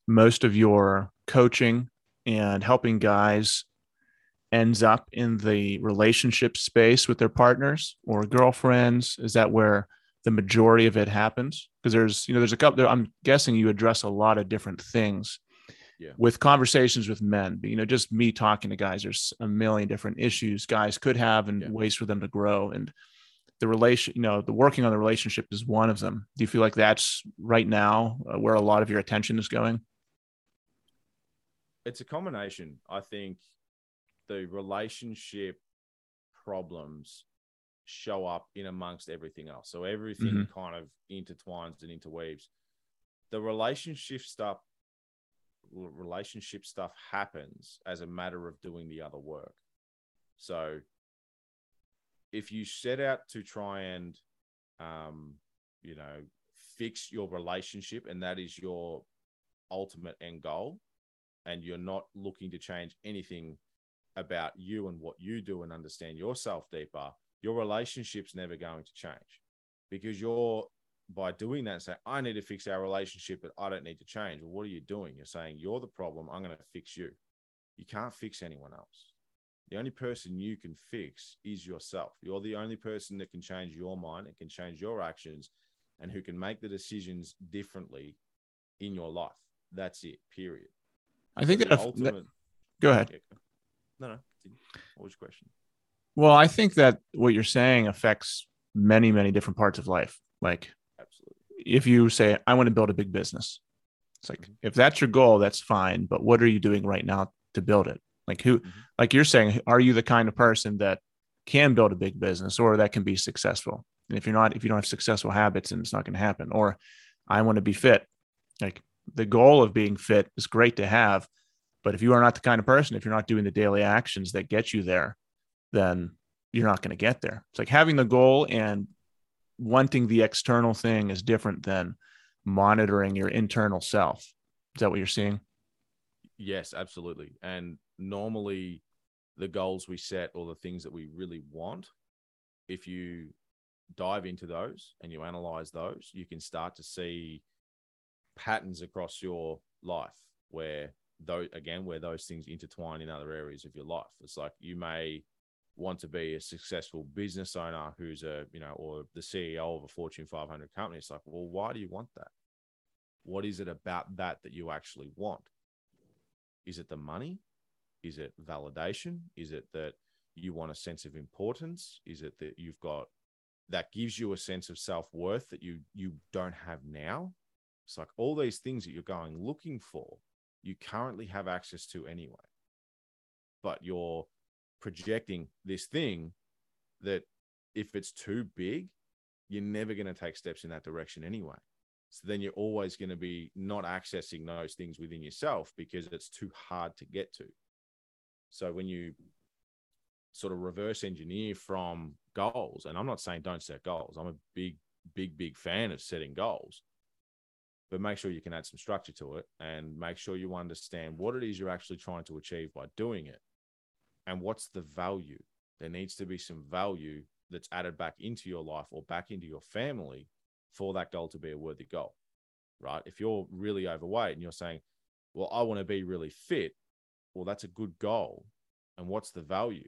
[0.08, 1.90] most of your coaching
[2.26, 3.66] and helping guys
[4.52, 9.88] ends up in the relationship space with their partners or girlfriends is that where
[10.24, 13.56] the majority of it happens because there's you know there's a couple there, i'm guessing
[13.56, 15.40] you address a lot of different things
[16.00, 16.12] yeah.
[16.18, 20.18] with conversations with men you know just me talking to guys there's a million different
[20.20, 21.70] issues guys could have and yeah.
[21.70, 22.92] ways for them to grow and
[23.60, 26.48] the relation you know the working on the relationship is one of them do you
[26.48, 29.80] feel like that's right now uh, where a lot of your attention is going
[31.86, 33.38] it's a combination i think
[34.28, 35.58] the relationship
[36.46, 37.26] problems
[37.88, 39.72] show up in amongst everything else.
[39.72, 40.60] So everything mm-hmm.
[40.60, 42.50] kind of intertwines and interweaves.
[43.32, 44.60] The relationship stuff
[45.74, 49.54] relationship stuff happens as a matter of doing the other work.
[50.38, 50.80] So
[52.32, 54.20] if you set out to try and
[54.80, 55.36] um,
[55.82, 56.22] you know,
[56.78, 59.02] fix your relationship and that is your
[59.72, 60.80] ultimate end goal
[61.46, 63.58] and you're not looking to change anything
[64.16, 67.12] about you and what you do and understand yourself deeper
[67.42, 69.42] your relationship's never going to change.
[69.92, 70.66] Because you're
[71.16, 74.04] by doing that say i need to fix our relationship but i don't need to
[74.04, 75.14] change well what are you doing?
[75.16, 77.12] You're saying you're the problem i'm going to fix you.
[77.78, 79.14] You can't fix anyone else
[79.70, 83.76] the only person you can fix is yourself you're the only person that can change
[83.76, 85.52] your mind and can change your actions
[86.00, 88.16] and who can make the decisions differently
[88.80, 89.32] in your life
[89.74, 90.70] that's it period
[91.36, 92.24] i think that, ultimate, that
[92.82, 93.20] go ahead
[94.00, 94.20] no no
[94.96, 95.48] what was your question
[96.18, 100.20] well, I think that what you're saying affects many, many different parts of life.
[100.42, 101.38] Like, absolutely.
[101.64, 103.62] If you say, I want to build a big business,
[104.20, 104.54] it's like, mm-hmm.
[104.64, 106.08] if that's your goal, that's fine.
[106.08, 108.02] But what are you doing right now to build it?
[108.28, 108.70] Like, who, mm-hmm.
[109.00, 111.00] like you're saying, are you the kind of person that
[111.46, 113.86] can build a big business or that can be successful?
[114.10, 116.20] And if you're not, if you don't have successful habits, and it's not going to
[116.20, 116.50] happen.
[116.52, 116.78] Or
[117.28, 118.06] I want to be fit.
[118.62, 118.82] Like,
[119.14, 121.28] the goal of being fit is great to have.
[121.84, 123.82] But if you are not the kind of person, if you're not doing the daily
[123.82, 125.16] actions that get you there,
[125.72, 126.12] then
[126.52, 127.46] you're not going to get there.
[127.52, 128.88] It's like having the goal and
[129.58, 131.96] wanting the external thing is different than
[132.44, 134.20] monitoring your internal self.
[134.76, 135.40] Is that what you're seeing?
[136.38, 137.38] Yes, absolutely.
[137.42, 138.84] And normally,
[139.38, 141.88] the goals we set or the things that we really want,
[142.68, 143.30] if you
[143.96, 147.42] dive into those and you analyze those, you can start to see
[148.36, 150.94] patterns across your life where
[151.26, 154.06] though again where those things intertwine in other areas of your life.
[154.24, 155.24] It's like you may
[155.76, 159.84] want to be a successful business owner who's a you know or the ceo of
[159.84, 160.98] a fortune 500 company.
[160.98, 162.30] It's like well why do you want that?
[163.24, 165.50] What is it about that that you actually want?
[166.66, 167.40] Is it the money
[168.04, 169.94] is it validation is it that
[170.36, 173.08] you want a sense of importance is it that you've got
[173.70, 177.34] that gives you a sense of self-worth that you you don't have now
[177.86, 180.18] it's like all these things that you're going looking for
[180.62, 182.36] you currently have access to anyway
[183.64, 184.26] but you're
[184.80, 186.32] projecting this thing
[187.02, 187.24] that
[187.76, 188.88] if it's too big,
[189.50, 191.56] you're never going to take steps in that direction anyway.
[192.10, 196.30] So then you're always going to be not accessing those things within yourself because it's
[196.30, 197.46] too hard to get to.
[198.50, 199.14] So when you
[200.32, 204.36] sort of reverse engineer from goals, and I'm not saying don't set goals, I'm a
[204.56, 204.78] big,
[205.16, 206.82] big, big fan of setting goals,
[207.90, 211.18] but make sure you can add some structure to it and make sure you understand
[211.18, 213.40] what it is you're actually trying to achieve by doing it
[214.26, 215.42] and what's the value
[215.80, 219.48] there needs to be some value that's added back into your life or back into
[219.48, 220.28] your family
[220.74, 222.14] for that goal to be a worthy goal
[222.80, 223.02] right?
[223.06, 224.80] If you're really overweight and you're saying,
[225.34, 226.74] well, I want to be really fit,
[227.38, 228.46] well, that's a good goal.
[228.98, 229.88] And what's the value?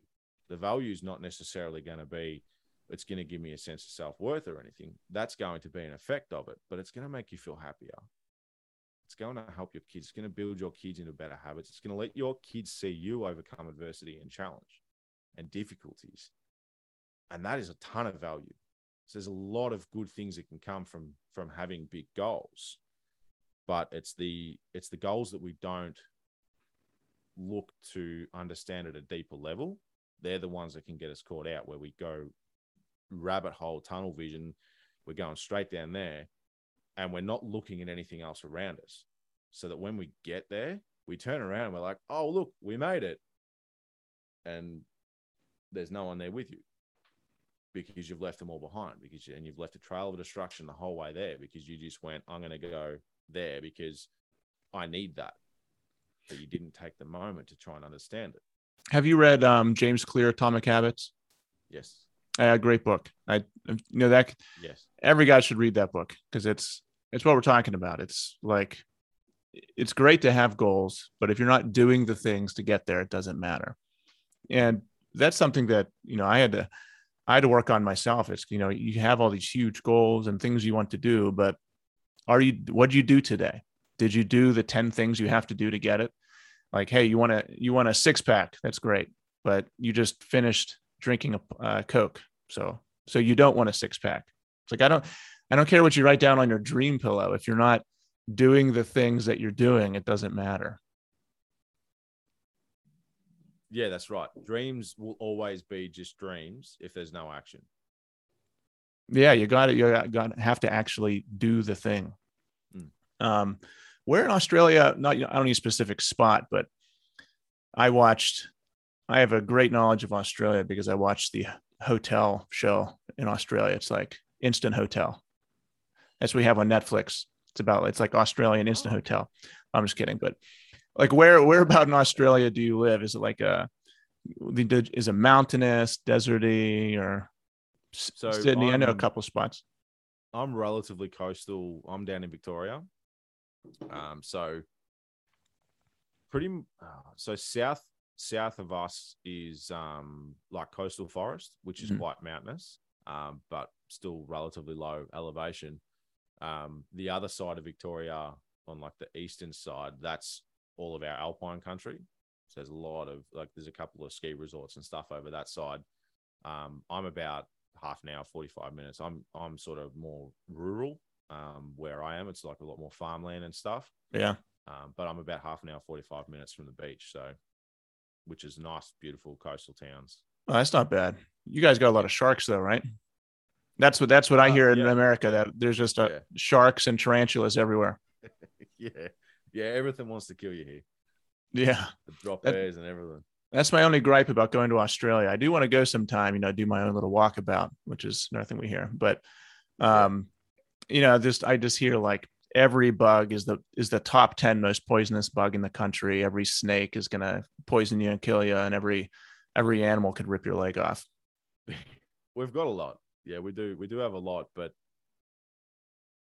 [0.49, 2.43] The value is not necessarily going to be,
[2.89, 4.93] it's going to give me a sense of self worth or anything.
[5.09, 7.55] That's going to be an effect of it, but it's going to make you feel
[7.55, 7.97] happier.
[9.07, 10.05] It's going to help your kids.
[10.05, 11.69] It's going to build your kids into better habits.
[11.69, 14.83] It's going to let your kids see you overcome adversity and challenge
[15.35, 16.29] and difficulties.
[17.31, 18.53] And that is a ton of value.
[19.07, 22.77] So there's a lot of good things that can come from from having big goals.
[23.67, 25.99] But it's the it's the goals that we don't
[27.39, 29.79] look to understand at a deeper level.
[30.21, 32.25] They're the ones that can get us caught out where we go
[33.09, 34.53] rabbit hole tunnel vision.
[35.05, 36.27] We're going straight down there
[36.97, 39.05] and we're not looking at anything else around us.
[39.51, 42.77] So that when we get there, we turn around and we're like, oh, look, we
[42.77, 43.19] made it.
[44.45, 44.81] And
[45.71, 46.59] there's no one there with you
[47.73, 50.65] because you've left them all behind because you, and you've left a trail of destruction
[50.65, 52.97] the whole way there because you just went i'm going to go
[53.29, 54.07] there because
[54.73, 55.33] i need that
[56.29, 58.41] but you didn't take the moment to try and understand it.
[58.91, 61.11] Have you read um, james clear atomic habits?
[61.69, 61.95] Yes.
[62.37, 63.11] Uh, great book.
[63.27, 64.85] I you know that yes.
[65.01, 67.99] every guy should read that book because it's it's what we're talking about.
[67.99, 68.77] It's like
[69.75, 73.01] it's great to have goals but if you're not doing the things to get there
[73.01, 73.75] it doesn't matter.
[74.49, 74.83] And
[75.15, 76.69] that's something that you know i had to
[77.29, 78.31] I had to work on myself.
[78.31, 81.31] It's, you know, you have all these huge goals and things you want to do,
[81.31, 81.57] but
[82.27, 83.61] are you, what do you do today?
[83.99, 86.11] Did you do the 10 things you have to do to get it?
[86.71, 88.57] Like, hey, you want to, you want a six pack.
[88.61, 89.09] That's great.
[89.43, 92.21] But you just finished drinking a uh, Coke.
[92.49, 94.25] So, so you don't want a six pack.
[94.65, 95.03] It's like, I don't,
[95.49, 97.33] I don't care what you write down on your dream pillow.
[97.33, 97.81] If you're not
[98.33, 100.79] doing the things that you're doing, it doesn't matter.
[103.71, 104.29] Yeah, that's right.
[104.45, 107.61] Dreams will always be just dreams if there's no action.
[109.09, 109.77] Yeah, you got it.
[109.77, 112.13] You got have to actually do the thing.
[112.75, 112.89] Mm.
[113.19, 113.57] Um,
[114.09, 114.95] where in Australia?
[114.97, 116.65] Not I don't need a specific spot, but
[117.75, 118.47] I watched.
[119.07, 121.45] I have a great knowledge of Australia because I watched the
[121.79, 123.75] hotel show in Australia.
[123.75, 125.21] It's like Instant Hotel.
[126.19, 127.25] That's what we have on Netflix.
[127.51, 128.97] It's about it's like Australian Instant oh.
[128.97, 129.31] Hotel.
[129.75, 130.33] I'm just kidding, but
[130.97, 133.03] like where where about in Australia do you live?
[133.03, 133.69] Is it like a
[134.41, 137.29] is it mountainous, deserty, or
[137.93, 138.69] so Sydney?
[138.69, 139.63] I'm, i know a couple spots.
[140.33, 141.81] I'm relatively coastal.
[141.87, 142.81] I'm down in Victoria,
[143.89, 144.61] um, so
[146.31, 146.47] pretty.
[146.81, 147.83] Uh, so south
[148.15, 151.99] south of us is um like coastal forest, which is mm-hmm.
[151.99, 155.79] quite mountainous, um, but still relatively low elevation.
[156.41, 158.33] Um, the other side of Victoria,
[158.67, 160.43] on like the eastern side, that's
[160.77, 161.99] all of our alpine country.
[162.47, 165.29] So there's a lot of like there's a couple of ski resorts and stuff over
[165.31, 165.81] that side.
[166.45, 167.45] Um, I'm about
[167.81, 168.99] half an hour, 45 minutes.
[168.99, 170.99] I'm I'm sort of more rural
[171.29, 172.27] um, where I am.
[172.27, 173.89] It's like a lot more farmland and stuff.
[174.11, 174.35] Yeah.
[174.67, 177.09] Um, but I'm about half an hour, 45 minutes from the beach.
[177.11, 177.31] So,
[178.25, 180.19] which is nice, beautiful coastal towns.
[180.47, 181.15] Oh, that's not bad.
[181.49, 182.83] You guys got a lot of sharks though, right?
[183.77, 184.83] That's what that's what I uh, hear yeah.
[184.83, 185.31] in America.
[185.31, 186.19] That there's just a, yeah.
[186.35, 187.99] sharks and tarantulas everywhere.
[188.77, 189.07] yeah,
[189.53, 190.81] yeah, everything wants to kill you here.
[191.53, 193.23] Yeah, the drop that, bears and everything.
[193.51, 195.29] That's my only gripe about going to Australia.
[195.29, 198.27] I do want to go sometime, you know, do my own little walkabout, which is
[198.31, 198.89] another thing we hear.
[198.93, 199.21] But,
[199.79, 200.27] um,
[200.89, 204.59] you know, just I just hear like every bug is the is the top 10
[204.59, 208.43] most poisonous bug in the country every snake is going to poison you and kill
[208.43, 209.11] you and every
[209.55, 211.05] every animal could rip your leg off
[212.35, 214.73] we've got a lot yeah we do we do have a lot but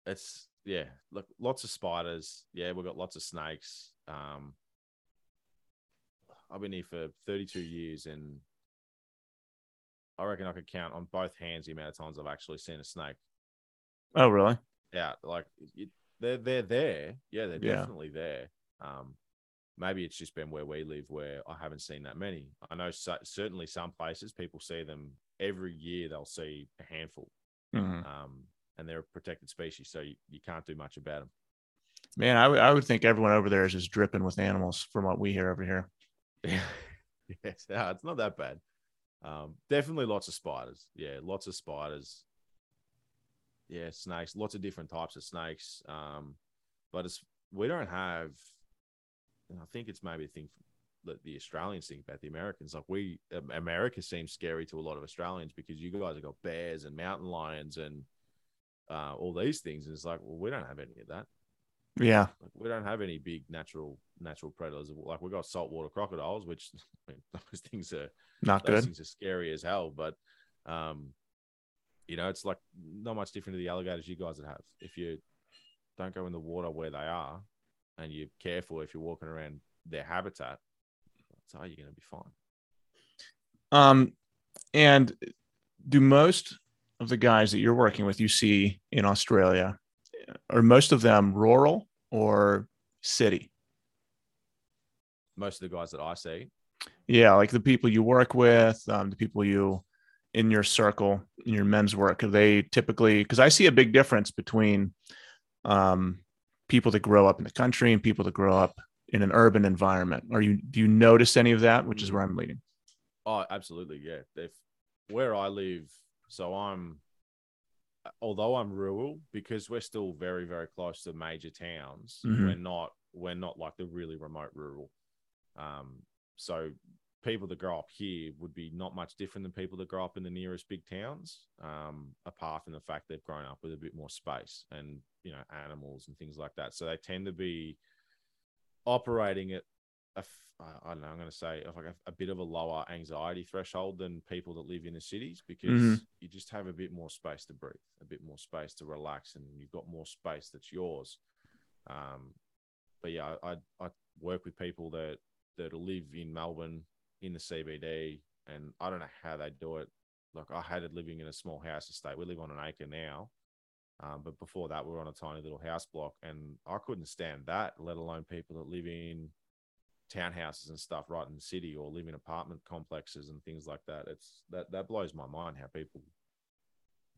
[0.05, 2.45] it's yeah, look, lots of spiders.
[2.53, 3.93] Yeah, we've got lots of snakes.
[4.07, 4.53] Um,
[6.51, 8.37] I've been here for 32 years, and
[10.19, 12.81] I reckon I could count on both hands the amount of times I've actually seen
[12.81, 13.17] a snake.
[14.15, 14.59] Oh, really?
[14.93, 15.47] Yeah, like
[15.77, 15.91] it,
[16.21, 17.15] they're they're there.
[17.31, 17.75] Yeah, they're yeah.
[17.75, 18.51] definitely there.
[18.81, 19.15] Um,
[19.77, 22.47] maybe it's just been where we live where I haven't seen that many.
[22.71, 26.09] I know so, certainly some places people see them every year.
[26.09, 27.31] They'll see a handful.
[27.75, 28.07] Mm-hmm.
[28.07, 28.45] Um,
[28.79, 31.31] and they're a protected species, so you, you can't do much about them.
[32.17, 35.05] Man, I, w- I would think everyone over there is just dripping with animals from
[35.05, 35.89] what we hear over here.
[37.45, 38.61] yes, no, it's not that bad.
[39.23, 40.87] Um, definitely lots of spiders.
[40.95, 42.25] Yeah, lots of spiders.
[43.69, 45.83] Yeah, snakes, lots of different types of snakes.
[45.89, 46.35] Um,
[46.93, 48.31] but it's we don't have.
[49.51, 50.49] And I think it's maybe a thing
[51.05, 52.75] that the Australians think about the Americans.
[52.75, 53.19] Like we,
[53.53, 56.97] America seems scary to a lot of Australians because you guys have got bears and
[56.97, 58.03] mountain lions and
[58.91, 59.87] uh, all these things.
[59.87, 61.27] And it's like, well, we don't have any of that.
[62.01, 64.91] Yeah, like, we don't have any big natural natural predators.
[64.95, 66.71] Like we got saltwater crocodiles, which
[67.09, 68.11] I mean, those things are
[68.43, 68.85] not those good.
[68.85, 69.91] Things are scary as hell.
[69.91, 70.15] But
[70.67, 71.09] um,
[72.09, 74.63] you know, it's like not much different to the alligators you guys would have.
[74.81, 75.19] If you
[75.97, 77.41] don't go in the water where they are,
[77.99, 80.59] and you're careful if you're walking around their habitat,
[81.47, 82.31] so you're going to be fine.
[83.71, 84.13] Um,
[84.73, 85.13] and
[85.89, 86.59] do most
[87.01, 89.79] of the guys that you're working with, you see in Australia,
[90.51, 92.69] are most of them rural or
[93.03, 93.51] city?
[95.37, 96.51] Most of the guys that I see.
[97.07, 99.83] Yeah, like the people you work with, um, the people you
[100.35, 103.23] in your circle in your men's work, are they typically?
[103.23, 104.93] Because I see a big difference between
[105.65, 106.21] um,
[106.69, 109.65] people that grow up in the country and people that grow up in an urban
[109.65, 110.25] environment.
[110.33, 111.87] Are you do you notice any of that?
[111.87, 112.61] Which is where I'm leading.
[113.25, 114.21] Oh, absolutely, yeah.
[114.37, 114.53] If
[115.11, 115.89] where I live,
[116.29, 117.01] so I'm
[118.21, 122.47] although I'm rural, because we're still very, very close to major towns, mm-hmm.
[122.47, 124.91] we're not we're not like the really remote rural.
[125.57, 126.03] Um,
[126.37, 126.71] so
[127.25, 130.17] people that grow up here would be not much different than people that grow up
[130.17, 133.77] in the nearest big towns, um, apart from the fact they've grown up with a
[133.77, 136.75] bit more space and you know animals and things like that.
[136.75, 137.77] So they tend to be
[138.87, 139.63] operating at
[140.17, 140.25] a,
[140.61, 143.45] I don't know, I'm going to say like a, a, bit of a lower anxiety
[143.45, 145.95] threshold than people that live in the cities because mm-hmm.
[146.21, 149.35] you just have a bit more space to breathe, a bit more space to relax,
[149.35, 151.19] and you've got more space that's yours.
[151.89, 152.35] Um,
[153.03, 153.89] but yeah, I, I
[154.21, 155.19] work with people that
[155.57, 156.83] that live in Melbourne
[157.23, 159.89] in the CBD, and I don't know how they do it.
[160.35, 162.19] Like I hated living in a small house estate.
[162.19, 163.31] We live on an acre now,
[164.01, 167.07] um, but before that, we were on a tiny little house block, and I couldn't
[167.07, 167.75] stand that.
[167.79, 169.29] Let alone people that live in
[170.13, 173.81] townhouses and stuff right in the city or live in apartment complexes and things like
[173.87, 174.05] that.
[174.07, 176.03] It's that that blows my mind how people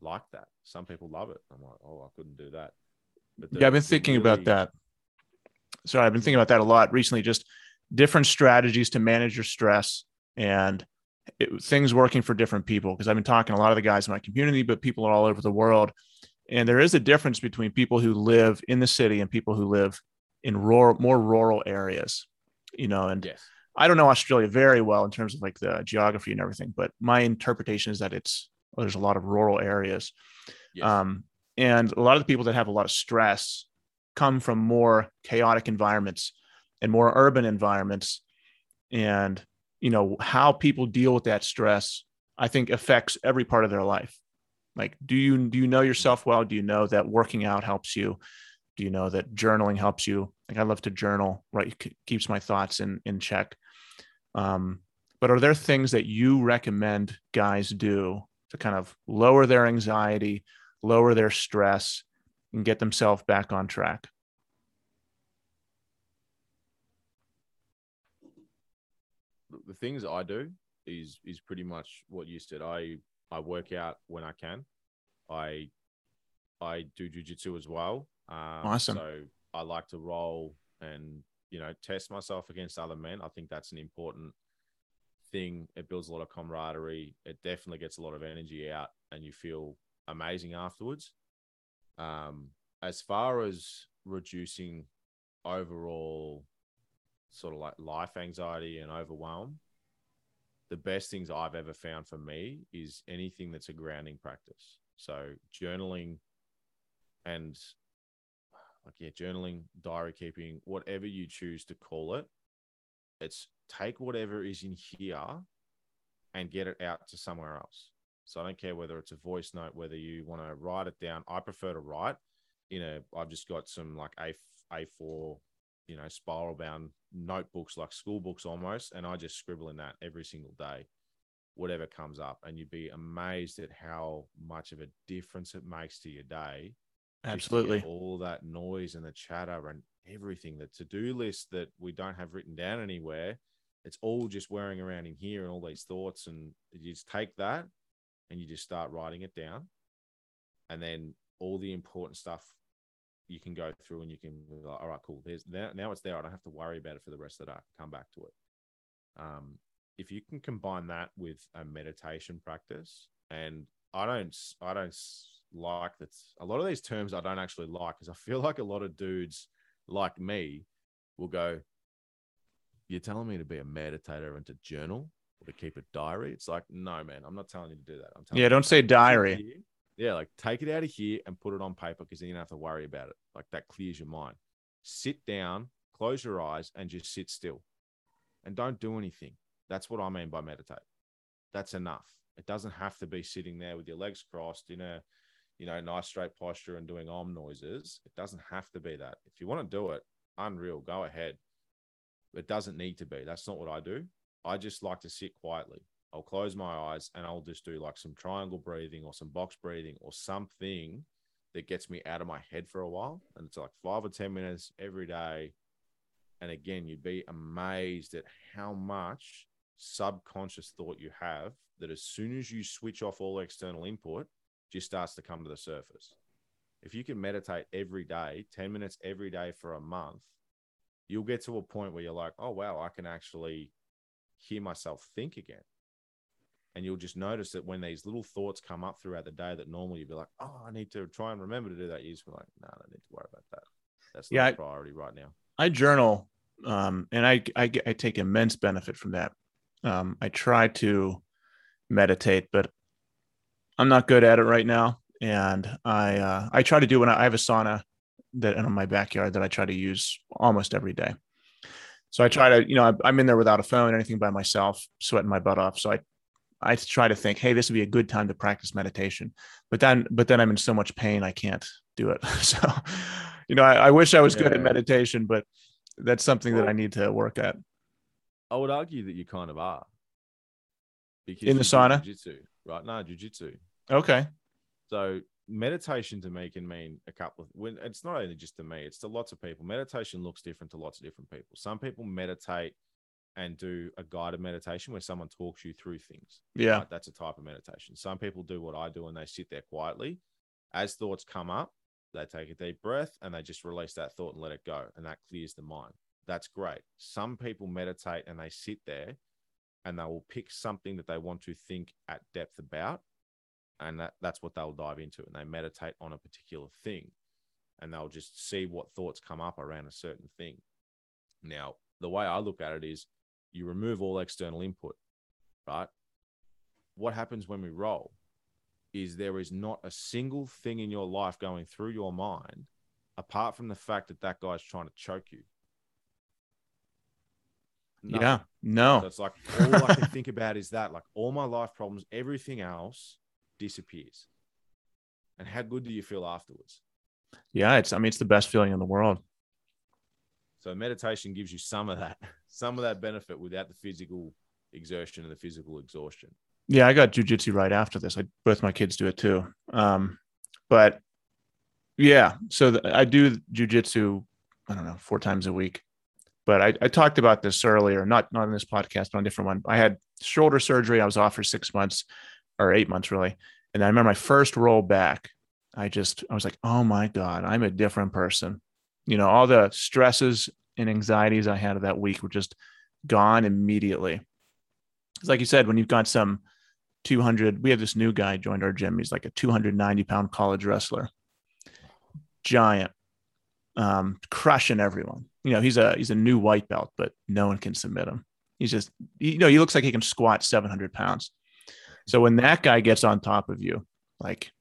[0.01, 0.47] like that.
[0.63, 1.37] Some people love it.
[1.53, 2.71] I'm like, oh, I couldn't do that.
[3.37, 4.33] But yeah, I've been thinking really...
[4.33, 4.69] about that.
[5.85, 7.21] Sorry, I've been thinking about that a lot recently.
[7.21, 7.45] Just
[7.93, 10.05] different strategies to manage your stress
[10.37, 10.85] and
[11.39, 12.93] it, things working for different people.
[12.93, 15.05] Because I've been talking to a lot of the guys in my community, but people
[15.05, 15.91] are all over the world.
[16.49, 19.65] And there is a difference between people who live in the city and people who
[19.65, 19.99] live
[20.43, 22.25] in rural, more rural areas
[22.73, 23.41] you know, and yes.
[23.75, 26.91] I don't know Australia very well in terms of like the geography and everything, but
[26.99, 30.13] my interpretation is that it's well, there's a lot of rural areas.
[30.73, 30.85] Yes.
[30.85, 31.25] Um,
[31.57, 33.65] and a lot of the people that have a lot of stress
[34.15, 36.33] come from more chaotic environments
[36.81, 38.21] and more urban environments.
[38.91, 39.43] And,
[39.79, 42.03] you know, how people deal with that stress,
[42.37, 44.17] I think affects every part of their life.
[44.75, 46.43] Like, do you, do you know yourself well?
[46.43, 48.19] Do you know that working out helps you?
[48.77, 50.33] Do you know that journaling helps you?
[50.49, 51.73] Like I love to journal, right?
[52.07, 53.55] Keeps my thoughts in in check.
[54.33, 54.79] Um,
[55.19, 60.43] but are there things that you recommend guys do to kind of lower their anxiety,
[60.81, 62.03] lower their stress,
[62.53, 64.07] and get themselves back on track?
[69.67, 70.49] The things I do
[70.87, 72.61] is is pretty much what you said.
[72.61, 72.97] I
[73.31, 74.65] I work out when I can.
[75.29, 75.69] I
[76.59, 78.07] I do jujitsu as well.
[78.29, 78.97] Um, awesome.
[78.97, 79.21] So
[79.53, 83.21] I like to roll and you know test myself against other men.
[83.21, 84.33] I think that's an important
[85.31, 85.67] thing.
[85.75, 87.15] It builds a lot of camaraderie.
[87.25, 89.77] It definitely gets a lot of energy out, and you feel
[90.07, 91.11] amazing afterwards.
[91.97, 92.49] Um,
[92.81, 94.85] as far as reducing
[95.45, 96.43] overall
[97.31, 99.59] sort of like life anxiety and overwhelm,
[100.69, 104.77] the best things I've ever found for me is anything that's a grounding practice.
[104.97, 105.29] So
[105.59, 106.17] journaling
[107.25, 107.57] and
[108.85, 112.25] like yeah, journaling, diary keeping, whatever you choose to call it.
[113.19, 115.19] It's take whatever is in here
[116.33, 117.91] and get it out to somewhere else.
[118.25, 120.99] So I don't care whether it's a voice note, whether you want to write it
[120.99, 121.23] down.
[121.27, 122.15] I prefer to write.
[122.69, 124.33] You know, I've just got some like A
[124.73, 125.37] A4,
[125.87, 129.95] you know, spiral bound notebooks like school books almost, and I just scribble in that
[130.01, 130.87] every single day,
[131.55, 135.99] whatever comes up, and you'd be amazed at how much of a difference it makes
[135.99, 136.73] to your day
[137.23, 137.83] Absolutely.
[137.85, 142.15] All that noise and the chatter and everything, the to do list that we don't
[142.15, 143.37] have written down anywhere,
[143.85, 146.27] it's all just whirring around in here and all these thoughts.
[146.27, 147.65] And you just take that
[148.29, 149.67] and you just start writing it down.
[150.69, 152.43] And then all the important stuff
[153.31, 155.21] you can go through and you can be like, all right, cool.
[155.25, 156.17] There's now, now it's there.
[156.17, 157.59] I don't have to worry about it for the rest of the day.
[157.79, 158.33] Come back to it.
[159.19, 159.57] Um,
[159.97, 164.95] if you can combine that with a meditation practice, and I don't, I don't
[165.53, 166.09] like that.
[166.39, 168.83] a lot of these terms I don't actually like because I feel like a lot
[168.83, 169.47] of dudes
[169.87, 170.65] like me
[171.17, 171.59] will go,
[172.89, 175.09] You're telling me to be a meditator and to journal
[175.41, 176.33] or to keep a diary?
[176.33, 178.11] It's like, no, man, I'm not telling you to do that.
[178.15, 179.63] I'm telling Yeah, don't say diary.
[180.01, 182.33] Yeah, like take it out of here and put it on paper because then you
[182.33, 183.15] don't have to worry about it.
[183.35, 184.35] Like that clears your mind.
[184.81, 187.61] Sit down, close your eyes, and just sit still.
[188.43, 189.33] And don't do anything.
[189.69, 190.79] That's what I mean by meditate.
[191.53, 192.07] That's enough.
[192.35, 195.03] It doesn't have to be sitting there with your legs crossed in a
[195.59, 197.99] you know, nice straight posture and doing om noises.
[198.03, 199.17] It doesn't have to be that.
[199.27, 200.01] If you want to do it,
[200.35, 201.37] unreal, go ahead.
[202.33, 203.21] It doesn't need to be.
[203.23, 204.05] That's not what I do.
[204.43, 205.83] I just like to sit quietly.
[206.13, 209.55] I'll close my eyes and I'll just do like some triangle breathing or some box
[209.61, 211.05] breathing or something
[211.53, 213.21] that gets me out of my head for a while.
[213.37, 215.53] And it's like five or 10 minutes every day.
[216.41, 218.23] And again, you'd be amazed at
[218.55, 219.47] how much
[219.77, 224.27] subconscious thought you have that as soon as you switch off all external input,
[224.71, 226.13] just starts to come to the surface.
[226.81, 230.21] If you can meditate every day, 10 minutes every day for a month,
[231.07, 233.71] you'll get to a point where you're like, oh, wow, I can actually
[234.37, 235.61] hear myself think again.
[236.75, 239.67] And you'll just notice that when these little thoughts come up throughout the day that
[239.69, 242.03] normally you'd be like, oh, I need to try and remember to do that.
[242.03, 243.63] You just be like, no, I don't need to worry about that.
[244.13, 245.33] That's not Yeah, a I- priority right now.
[245.57, 246.27] I journal,
[246.65, 249.33] um, and I, I I take immense benefit from that.
[249.83, 251.21] Um, I try to
[251.89, 252.71] meditate, but
[253.77, 254.99] I'm not good at it right now.
[255.21, 257.81] And I uh, I try to do when I, I have a sauna
[258.35, 261.13] that in my backyard that I try to use almost every day.
[262.09, 264.85] So I try to, you know, I'm in there without a phone, anything by myself,
[264.99, 265.79] sweating my butt off.
[265.79, 265.99] So I
[266.61, 269.33] I try to think, hey, this would be a good time to practice meditation.
[269.69, 271.65] But then but then I'm in so much pain I can't
[271.97, 272.21] do it.
[272.41, 272.59] So,
[273.47, 275.45] you know, I, I wish I was good at meditation, but
[275.97, 277.57] that's something that I need to work at.
[278.49, 279.85] I would argue that you kind of are.
[281.25, 282.01] Because In the sauna?
[282.01, 282.85] Jiu-jitsu, right?
[282.85, 283.57] No, jujitsu.
[283.89, 284.27] Okay.
[284.89, 288.63] So meditation to me can mean a couple of when it's not only just to
[288.63, 289.65] me, it's to lots of people.
[289.65, 291.55] Meditation looks different to lots of different people.
[291.55, 292.73] Some people meditate
[293.35, 296.41] and do a guided meditation where someone talks you through things.
[296.55, 296.79] Yeah.
[296.79, 296.89] right?
[296.89, 297.95] That's a type of meditation.
[297.95, 300.19] Some people do what I do and they sit there quietly.
[300.73, 301.73] As thoughts come up,
[302.13, 304.85] they take a deep breath and they just release that thought and let it go.
[304.95, 305.93] And that clears the mind.
[306.27, 306.81] That's great.
[306.97, 309.15] Some people meditate and they sit there
[309.85, 313.01] and they will pick something that they want to think at depth about.
[313.79, 315.23] And that, that's what they'll dive into.
[315.25, 317.11] And they meditate on a particular thing.
[317.81, 320.57] And they'll just see what thoughts come up around a certain thing.
[321.41, 323.07] Now, the way I look at it is
[323.53, 324.95] you remove all external input,
[325.67, 325.87] right?
[326.95, 328.11] What happens when we roll
[328.93, 332.65] is there is not a single thing in your life going through your mind
[333.17, 335.43] apart from the fact that that guy's trying to choke you.
[338.03, 338.21] Nothing.
[338.21, 338.37] Yeah.
[338.39, 339.05] So No.
[339.05, 340.91] it's like all I can think about is that.
[340.91, 343.17] Like all my life problems, everything else
[343.59, 344.27] disappears.
[345.37, 346.81] And how good do you feel afterwards?
[347.53, 347.77] Yeah.
[347.77, 349.19] It's I mean, it's the best feeling in the world.
[350.61, 354.33] So meditation gives you some of that, some of that benefit without the physical
[354.73, 356.29] exertion and the physical exhaustion.
[356.67, 358.17] Yeah, I got jujitsu right after this.
[358.17, 359.45] I both my kids do it too.
[359.73, 360.19] Um,
[360.69, 360.99] but
[361.97, 364.23] yeah, so the, I do jujitsu.
[364.69, 365.81] I don't know four times a week.
[366.45, 369.23] But I, I talked about this earlier, not not in this podcast, but on a
[369.23, 369.61] different one.
[369.67, 371.01] I had shoulder surgery.
[371.01, 372.05] I was off for six months
[372.57, 373.35] or eight months really,
[373.73, 375.29] and I remember my first roll back.
[375.75, 378.61] I just I was like, oh my god, I'm a different person.
[379.11, 382.55] You know, all the stresses and anxieties I had of that week were just
[383.05, 384.21] gone immediately.
[385.19, 386.39] It's like you said, when you've got some
[387.03, 388.97] 200, we have this new guy joined our gym.
[388.97, 391.09] He's like a 290 pound college wrestler,
[392.45, 392.91] giant,
[393.75, 395.25] um, crushing everyone.
[395.43, 398.23] You know, he's a he's a new white belt, but no one can submit him.
[398.59, 401.31] He's just, you know, he looks like he can squat 700 pounds.
[402.07, 403.85] So when that guy gets on top of you,
[404.21, 404.53] like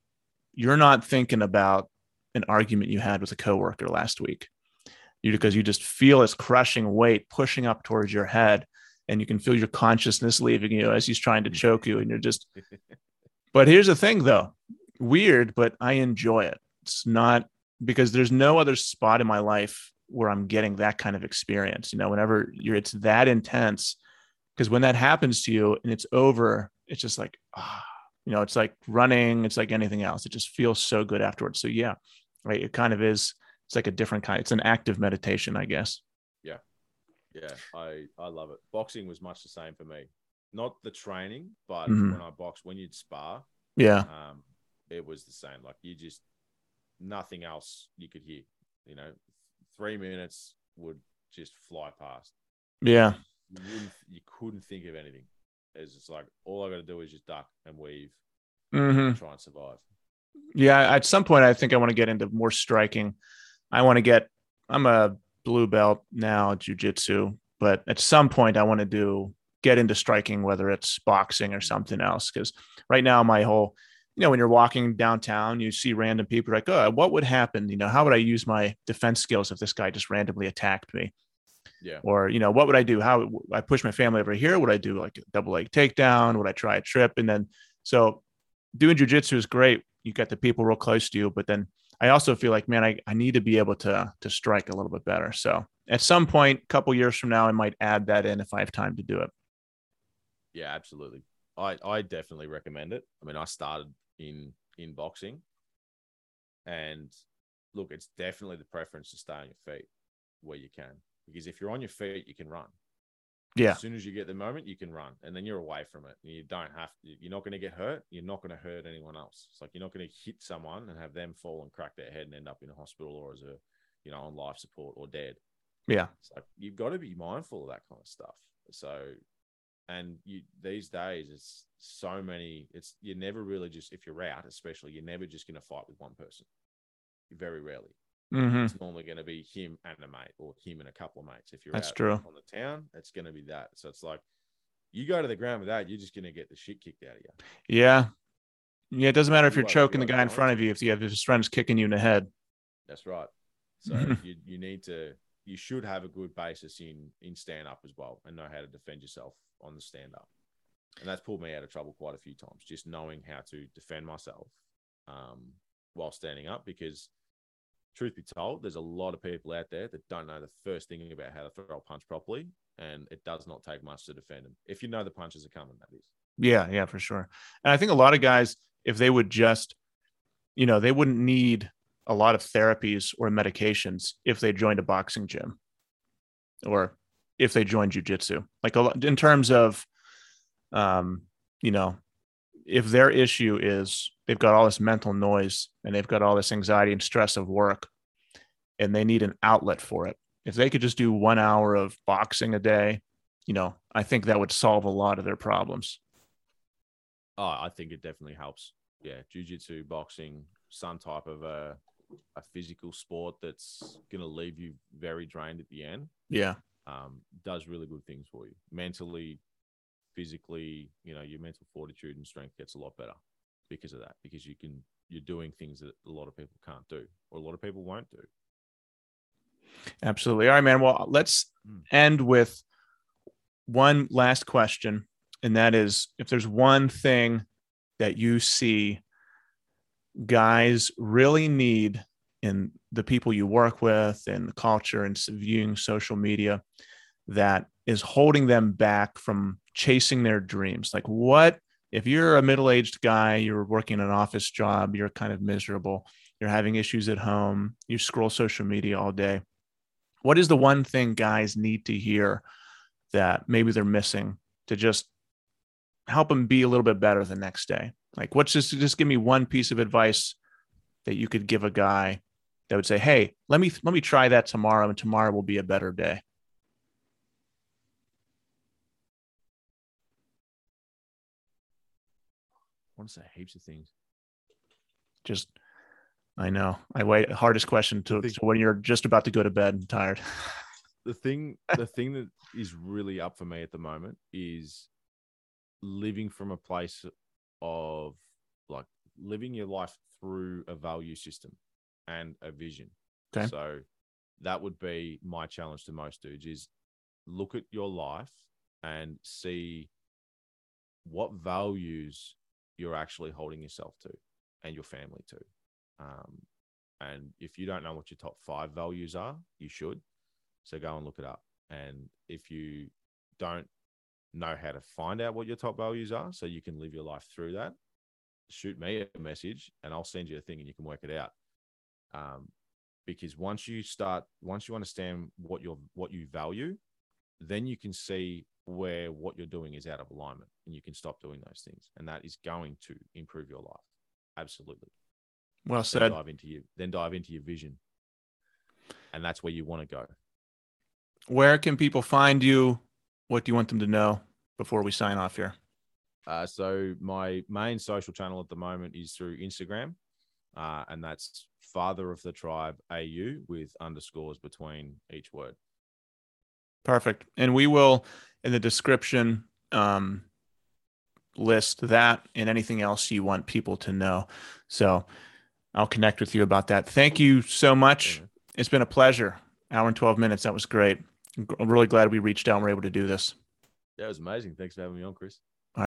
[0.55, 1.89] you're not thinking about
[2.35, 4.49] an argument you had with a coworker last week.
[5.23, 8.67] You because you just feel his crushing weight pushing up towards your head
[9.11, 12.09] and you can feel your consciousness leaving you as he's trying to choke you and
[12.09, 12.47] you're just
[13.53, 14.55] but here's the thing though.
[14.99, 16.59] Weird but i enjoy it.
[16.83, 17.47] It's not
[17.85, 21.93] because there's no other spot in my life where i'm getting that kind of experience.
[21.93, 23.97] You know whenever you're it's that intense
[24.57, 27.85] because when that happens to you and it's over it's just like ah
[28.25, 30.25] you know it's like running it's like anything else.
[30.25, 31.61] It just feels so good afterwards.
[31.61, 31.97] So yeah
[32.45, 33.35] right it kind of is
[33.67, 36.01] it's like a different kind it's an active meditation i guess
[36.43, 36.59] Yeah,
[37.35, 38.59] yeah, I I love it.
[38.73, 40.09] Boxing was much the same for me.
[40.53, 42.13] Not the training, but Mhm.
[42.13, 43.45] when I boxed, when you'd spar,
[43.77, 44.43] yeah um,
[44.89, 45.63] it was the same.
[45.63, 46.23] Like you just
[46.99, 48.43] nothing else you could hear.
[48.85, 49.13] You know,
[49.77, 50.99] three minutes would
[51.33, 52.33] just fly past.
[52.83, 53.15] yeah
[53.51, 55.27] You wouldn't, you couldn't think of anything.
[55.75, 58.11] It's just like all I got to do is just duck and weave,
[58.75, 58.99] mm-hmm.
[58.99, 59.79] and try and survive.
[60.55, 63.15] Yeah, at some point, I think I want to get into more striking.
[63.71, 64.29] I want to get.
[64.69, 69.79] I'm a blue belt now, jujitsu, but at some point, I want to do get
[69.79, 72.31] into striking, whether it's boxing or something else.
[72.31, 72.53] Because
[72.89, 73.75] right now, my whole,
[74.17, 77.69] you know, when you're walking downtown, you see random people like, oh, what would happen?
[77.69, 80.93] You know, how would I use my defense skills if this guy just randomly attacked
[80.95, 81.13] me?
[81.83, 81.99] Yeah.
[82.03, 83.01] Or you know, what would I do?
[83.01, 84.59] How would I push my family over here?
[84.59, 86.37] Would I do like a double leg takedown?
[86.37, 87.13] Would I try a trip?
[87.17, 87.49] And then
[87.83, 88.23] so
[88.77, 91.67] doing jujitsu is great you got the people real close to you, but then
[92.01, 94.77] I also feel like, man, I, I need to be able to to strike a
[94.77, 95.33] little bit better.
[95.33, 98.55] So at some point, a couple years from now, I might add that in if
[98.55, 99.31] I have time to do it.
[100.55, 101.23] Yeah, absolutely.
[101.57, 103.05] I, I definitely recommend it.
[103.23, 105.43] I mean, I started in in boxing,
[106.65, 107.13] and
[107.75, 109.87] look, it's definitely the preference to stay on your feet
[110.43, 112.67] where you can, because if you're on your feet, you can run.
[113.57, 113.73] Yeah.
[113.73, 116.05] As soon as you get the moment, you can run, and then you're away from
[116.07, 116.17] it.
[116.23, 116.91] You don't have.
[116.91, 118.05] To, you're not going to get hurt.
[118.11, 119.49] You're not going to hurt anyone else.
[119.51, 122.11] It's like you're not going to hit someone and have them fall and crack their
[122.11, 123.57] head and end up in a hospital or as a,
[124.05, 125.37] you know, on life support or dead.
[125.89, 126.07] Yeah.
[126.21, 128.37] It's like you've got to be mindful of that kind of stuff.
[128.71, 129.01] So,
[129.89, 132.69] and you these days it's so many.
[132.73, 135.89] It's you're never really just if you're out, especially you're never just going to fight
[135.89, 136.47] with one person.
[137.33, 137.97] Very rarely.
[138.33, 138.65] Mm-hmm.
[138.65, 141.27] It's normally going to be him and a mate, or him and a couple of
[141.27, 141.53] mates.
[141.53, 142.13] If you're That's out true.
[142.13, 143.71] on the town, it's going to be that.
[143.75, 144.21] So it's like
[144.93, 147.03] you go to the ground with that, you're just going to get the shit kicked
[147.03, 147.77] out of you.
[147.77, 148.07] Yeah.
[148.91, 149.09] Yeah.
[149.09, 150.91] It doesn't matter if You you're choking the guy in front of you if you
[150.91, 152.27] have his friends kicking you in the head.
[152.89, 153.29] That's right.
[153.81, 154.23] So Mhm.
[154.25, 155.15] you you need to
[155.47, 158.61] you should have a good basis in in stand up as well and know how
[158.61, 160.29] to defend yourself on the stand up.
[160.99, 163.67] And that's pulled me out of trouble quite a few times, just knowing how to
[163.75, 164.49] defend myself
[165.09, 165.53] um,
[165.95, 166.67] while standing up.
[166.67, 167.09] Because
[167.95, 170.89] truth be told, there's a lot of people out there that don't know the first
[170.89, 172.49] thing about how to throw a punch properly,
[172.79, 174.57] and it does not take much to defend them.
[174.67, 176.03] If you know the punches are coming, that is.
[176.39, 177.29] Yeah, yeah, for sure.
[177.65, 179.75] And I think a lot of guys, if they would just,
[180.57, 181.71] you know, they wouldn't need
[182.07, 185.59] a lot of therapies or medications if they joined a boxing gym
[186.67, 186.97] or
[187.39, 188.45] if they joined jujitsu.
[188.63, 189.85] Like a lot in terms of,
[190.73, 191.23] um,
[191.63, 191.97] you know,
[192.71, 196.53] if their issue is they've got all this mental noise and they've got all this
[196.53, 197.89] anxiety and stress of work
[198.79, 200.17] and they need an outlet for it.
[200.47, 203.01] If they could just do one hour of boxing a day,
[203.47, 206.01] you know, I think that would solve a lot of their problems.
[207.37, 208.73] Oh, I think it definitely helps.
[209.03, 211.77] Yeah, jiu-jitsu boxing, some type of a
[212.37, 216.09] a physical sport that's going to leave you very drained at the end.
[216.29, 216.55] Yeah.
[216.87, 219.39] Um, does really good things for you mentally,
[220.15, 220.91] physically.
[221.05, 223.15] You know, your mental fortitude and strength gets a lot better
[223.69, 224.17] because of that.
[224.23, 227.43] Because you can you're doing things that a lot of people can't do, or a
[227.43, 228.23] lot of people won't do.
[230.03, 230.49] Absolutely.
[230.49, 230.81] All right, man.
[230.81, 231.83] Well, let's Mm.
[231.91, 232.63] end with
[233.67, 235.07] one last question.
[235.43, 237.45] And that is if there's one thing
[237.99, 239.01] that you see
[240.27, 242.05] guys really need
[242.43, 246.63] in the people you work with and the culture and viewing social media
[247.29, 251.59] that is holding them back from chasing their dreams, like what
[251.91, 256.07] if you're a middle aged guy, you're working an office job, you're kind of miserable,
[256.39, 259.41] you're having issues at home, you scroll social media all day.
[260.21, 262.43] What is the one thing guys need to hear
[263.15, 264.37] that maybe they're missing
[264.67, 265.07] to just
[266.09, 267.93] help them be a little bit better the next day?
[268.19, 270.35] Like what's just just give me one piece of advice
[271.07, 272.21] that you could give a guy
[272.69, 275.57] that would say hey let me let me try that tomorrow and tomorrow will be
[275.57, 276.21] a better day
[283.01, 283.89] want to say heaps of things.
[285.25, 285.49] just
[286.37, 289.49] i know i wait hardest question to, to when you're just about to go to
[289.49, 290.21] bed and tired
[291.07, 294.89] the thing the thing that is really up for me at the moment is
[295.83, 297.07] living from a place
[297.63, 298.17] of
[298.69, 298.85] like
[299.19, 301.53] living your life through a value system
[302.07, 302.91] and a vision
[303.35, 303.47] Okay.
[303.47, 303.79] so
[304.43, 306.69] that would be my challenge to most dudes is
[307.27, 308.33] look at your life
[308.83, 309.89] and see
[311.05, 312.37] what values
[312.81, 314.11] you're actually holding yourself to
[314.65, 315.39] and your family to
[316.01, 316.43] um,
[317.01, 320.01] and if you don't know what your top five values are you should
[320.65, 321.43] so go and look it up.
[321.71, 322.89] And if you
[323.39, 323.67] don't
[324.35, 327.05] know how to find out what your top values are, so you can live your
[327.05, 327.75] life through that,
[328.49, 331.11] shoot me a message and I'll send you a thing and you can work it
[331.11, 331.31] out.
[332.13, 332.49] Um,
[333.07, 336.77] because once you start, once you understand what your what you value,
[337.41, 340.95] then you can see where what you're doing is out of alignment and you can
[340.95, 341.91] stop doing those things.
[341.97, 343.87] And that is going to improve your life.
[344.37, 344.89] Absolutely.
[345.67, 347.79] well Then said dive into you, then dive into your vision.
[349.13, 350.07] And that's where you want to go.
[351.27, 352.79] where can people find you
[353.29, 354.21] what do you want them to know
[354.59, 355.55] before we sign off here
[356.27, 359.95] Uh, so my main social channel at the moment is through Instagram,
[360.57, 365.55] uh, and that's Father of the Tribe AU with underscores between each word.
[366.85, 367.25] Perfect.
[367.37, 368.05] And we will,
[368.43, 370.23] in the description, um,
[371.37, 374.27] list that and anything else you want people to know.
[374.69, 375.05] So
[375.75, 376.89] I'll connect with you about that.
[376.89, 378.19] Thank you so much.
[378.19, 378.27] Yeah.
[378.57, 379.39] It's been a pleasure.
[379.71, 380.43] Hour and 12 minutes.
[380.43, 380.99] That was great.
[381.39, 383.35] I'm really glad we reached out and were able to do this.
[383.99, 384.57] That was amazing.
[384.57, 385.39] Thanks for having me on, Chris.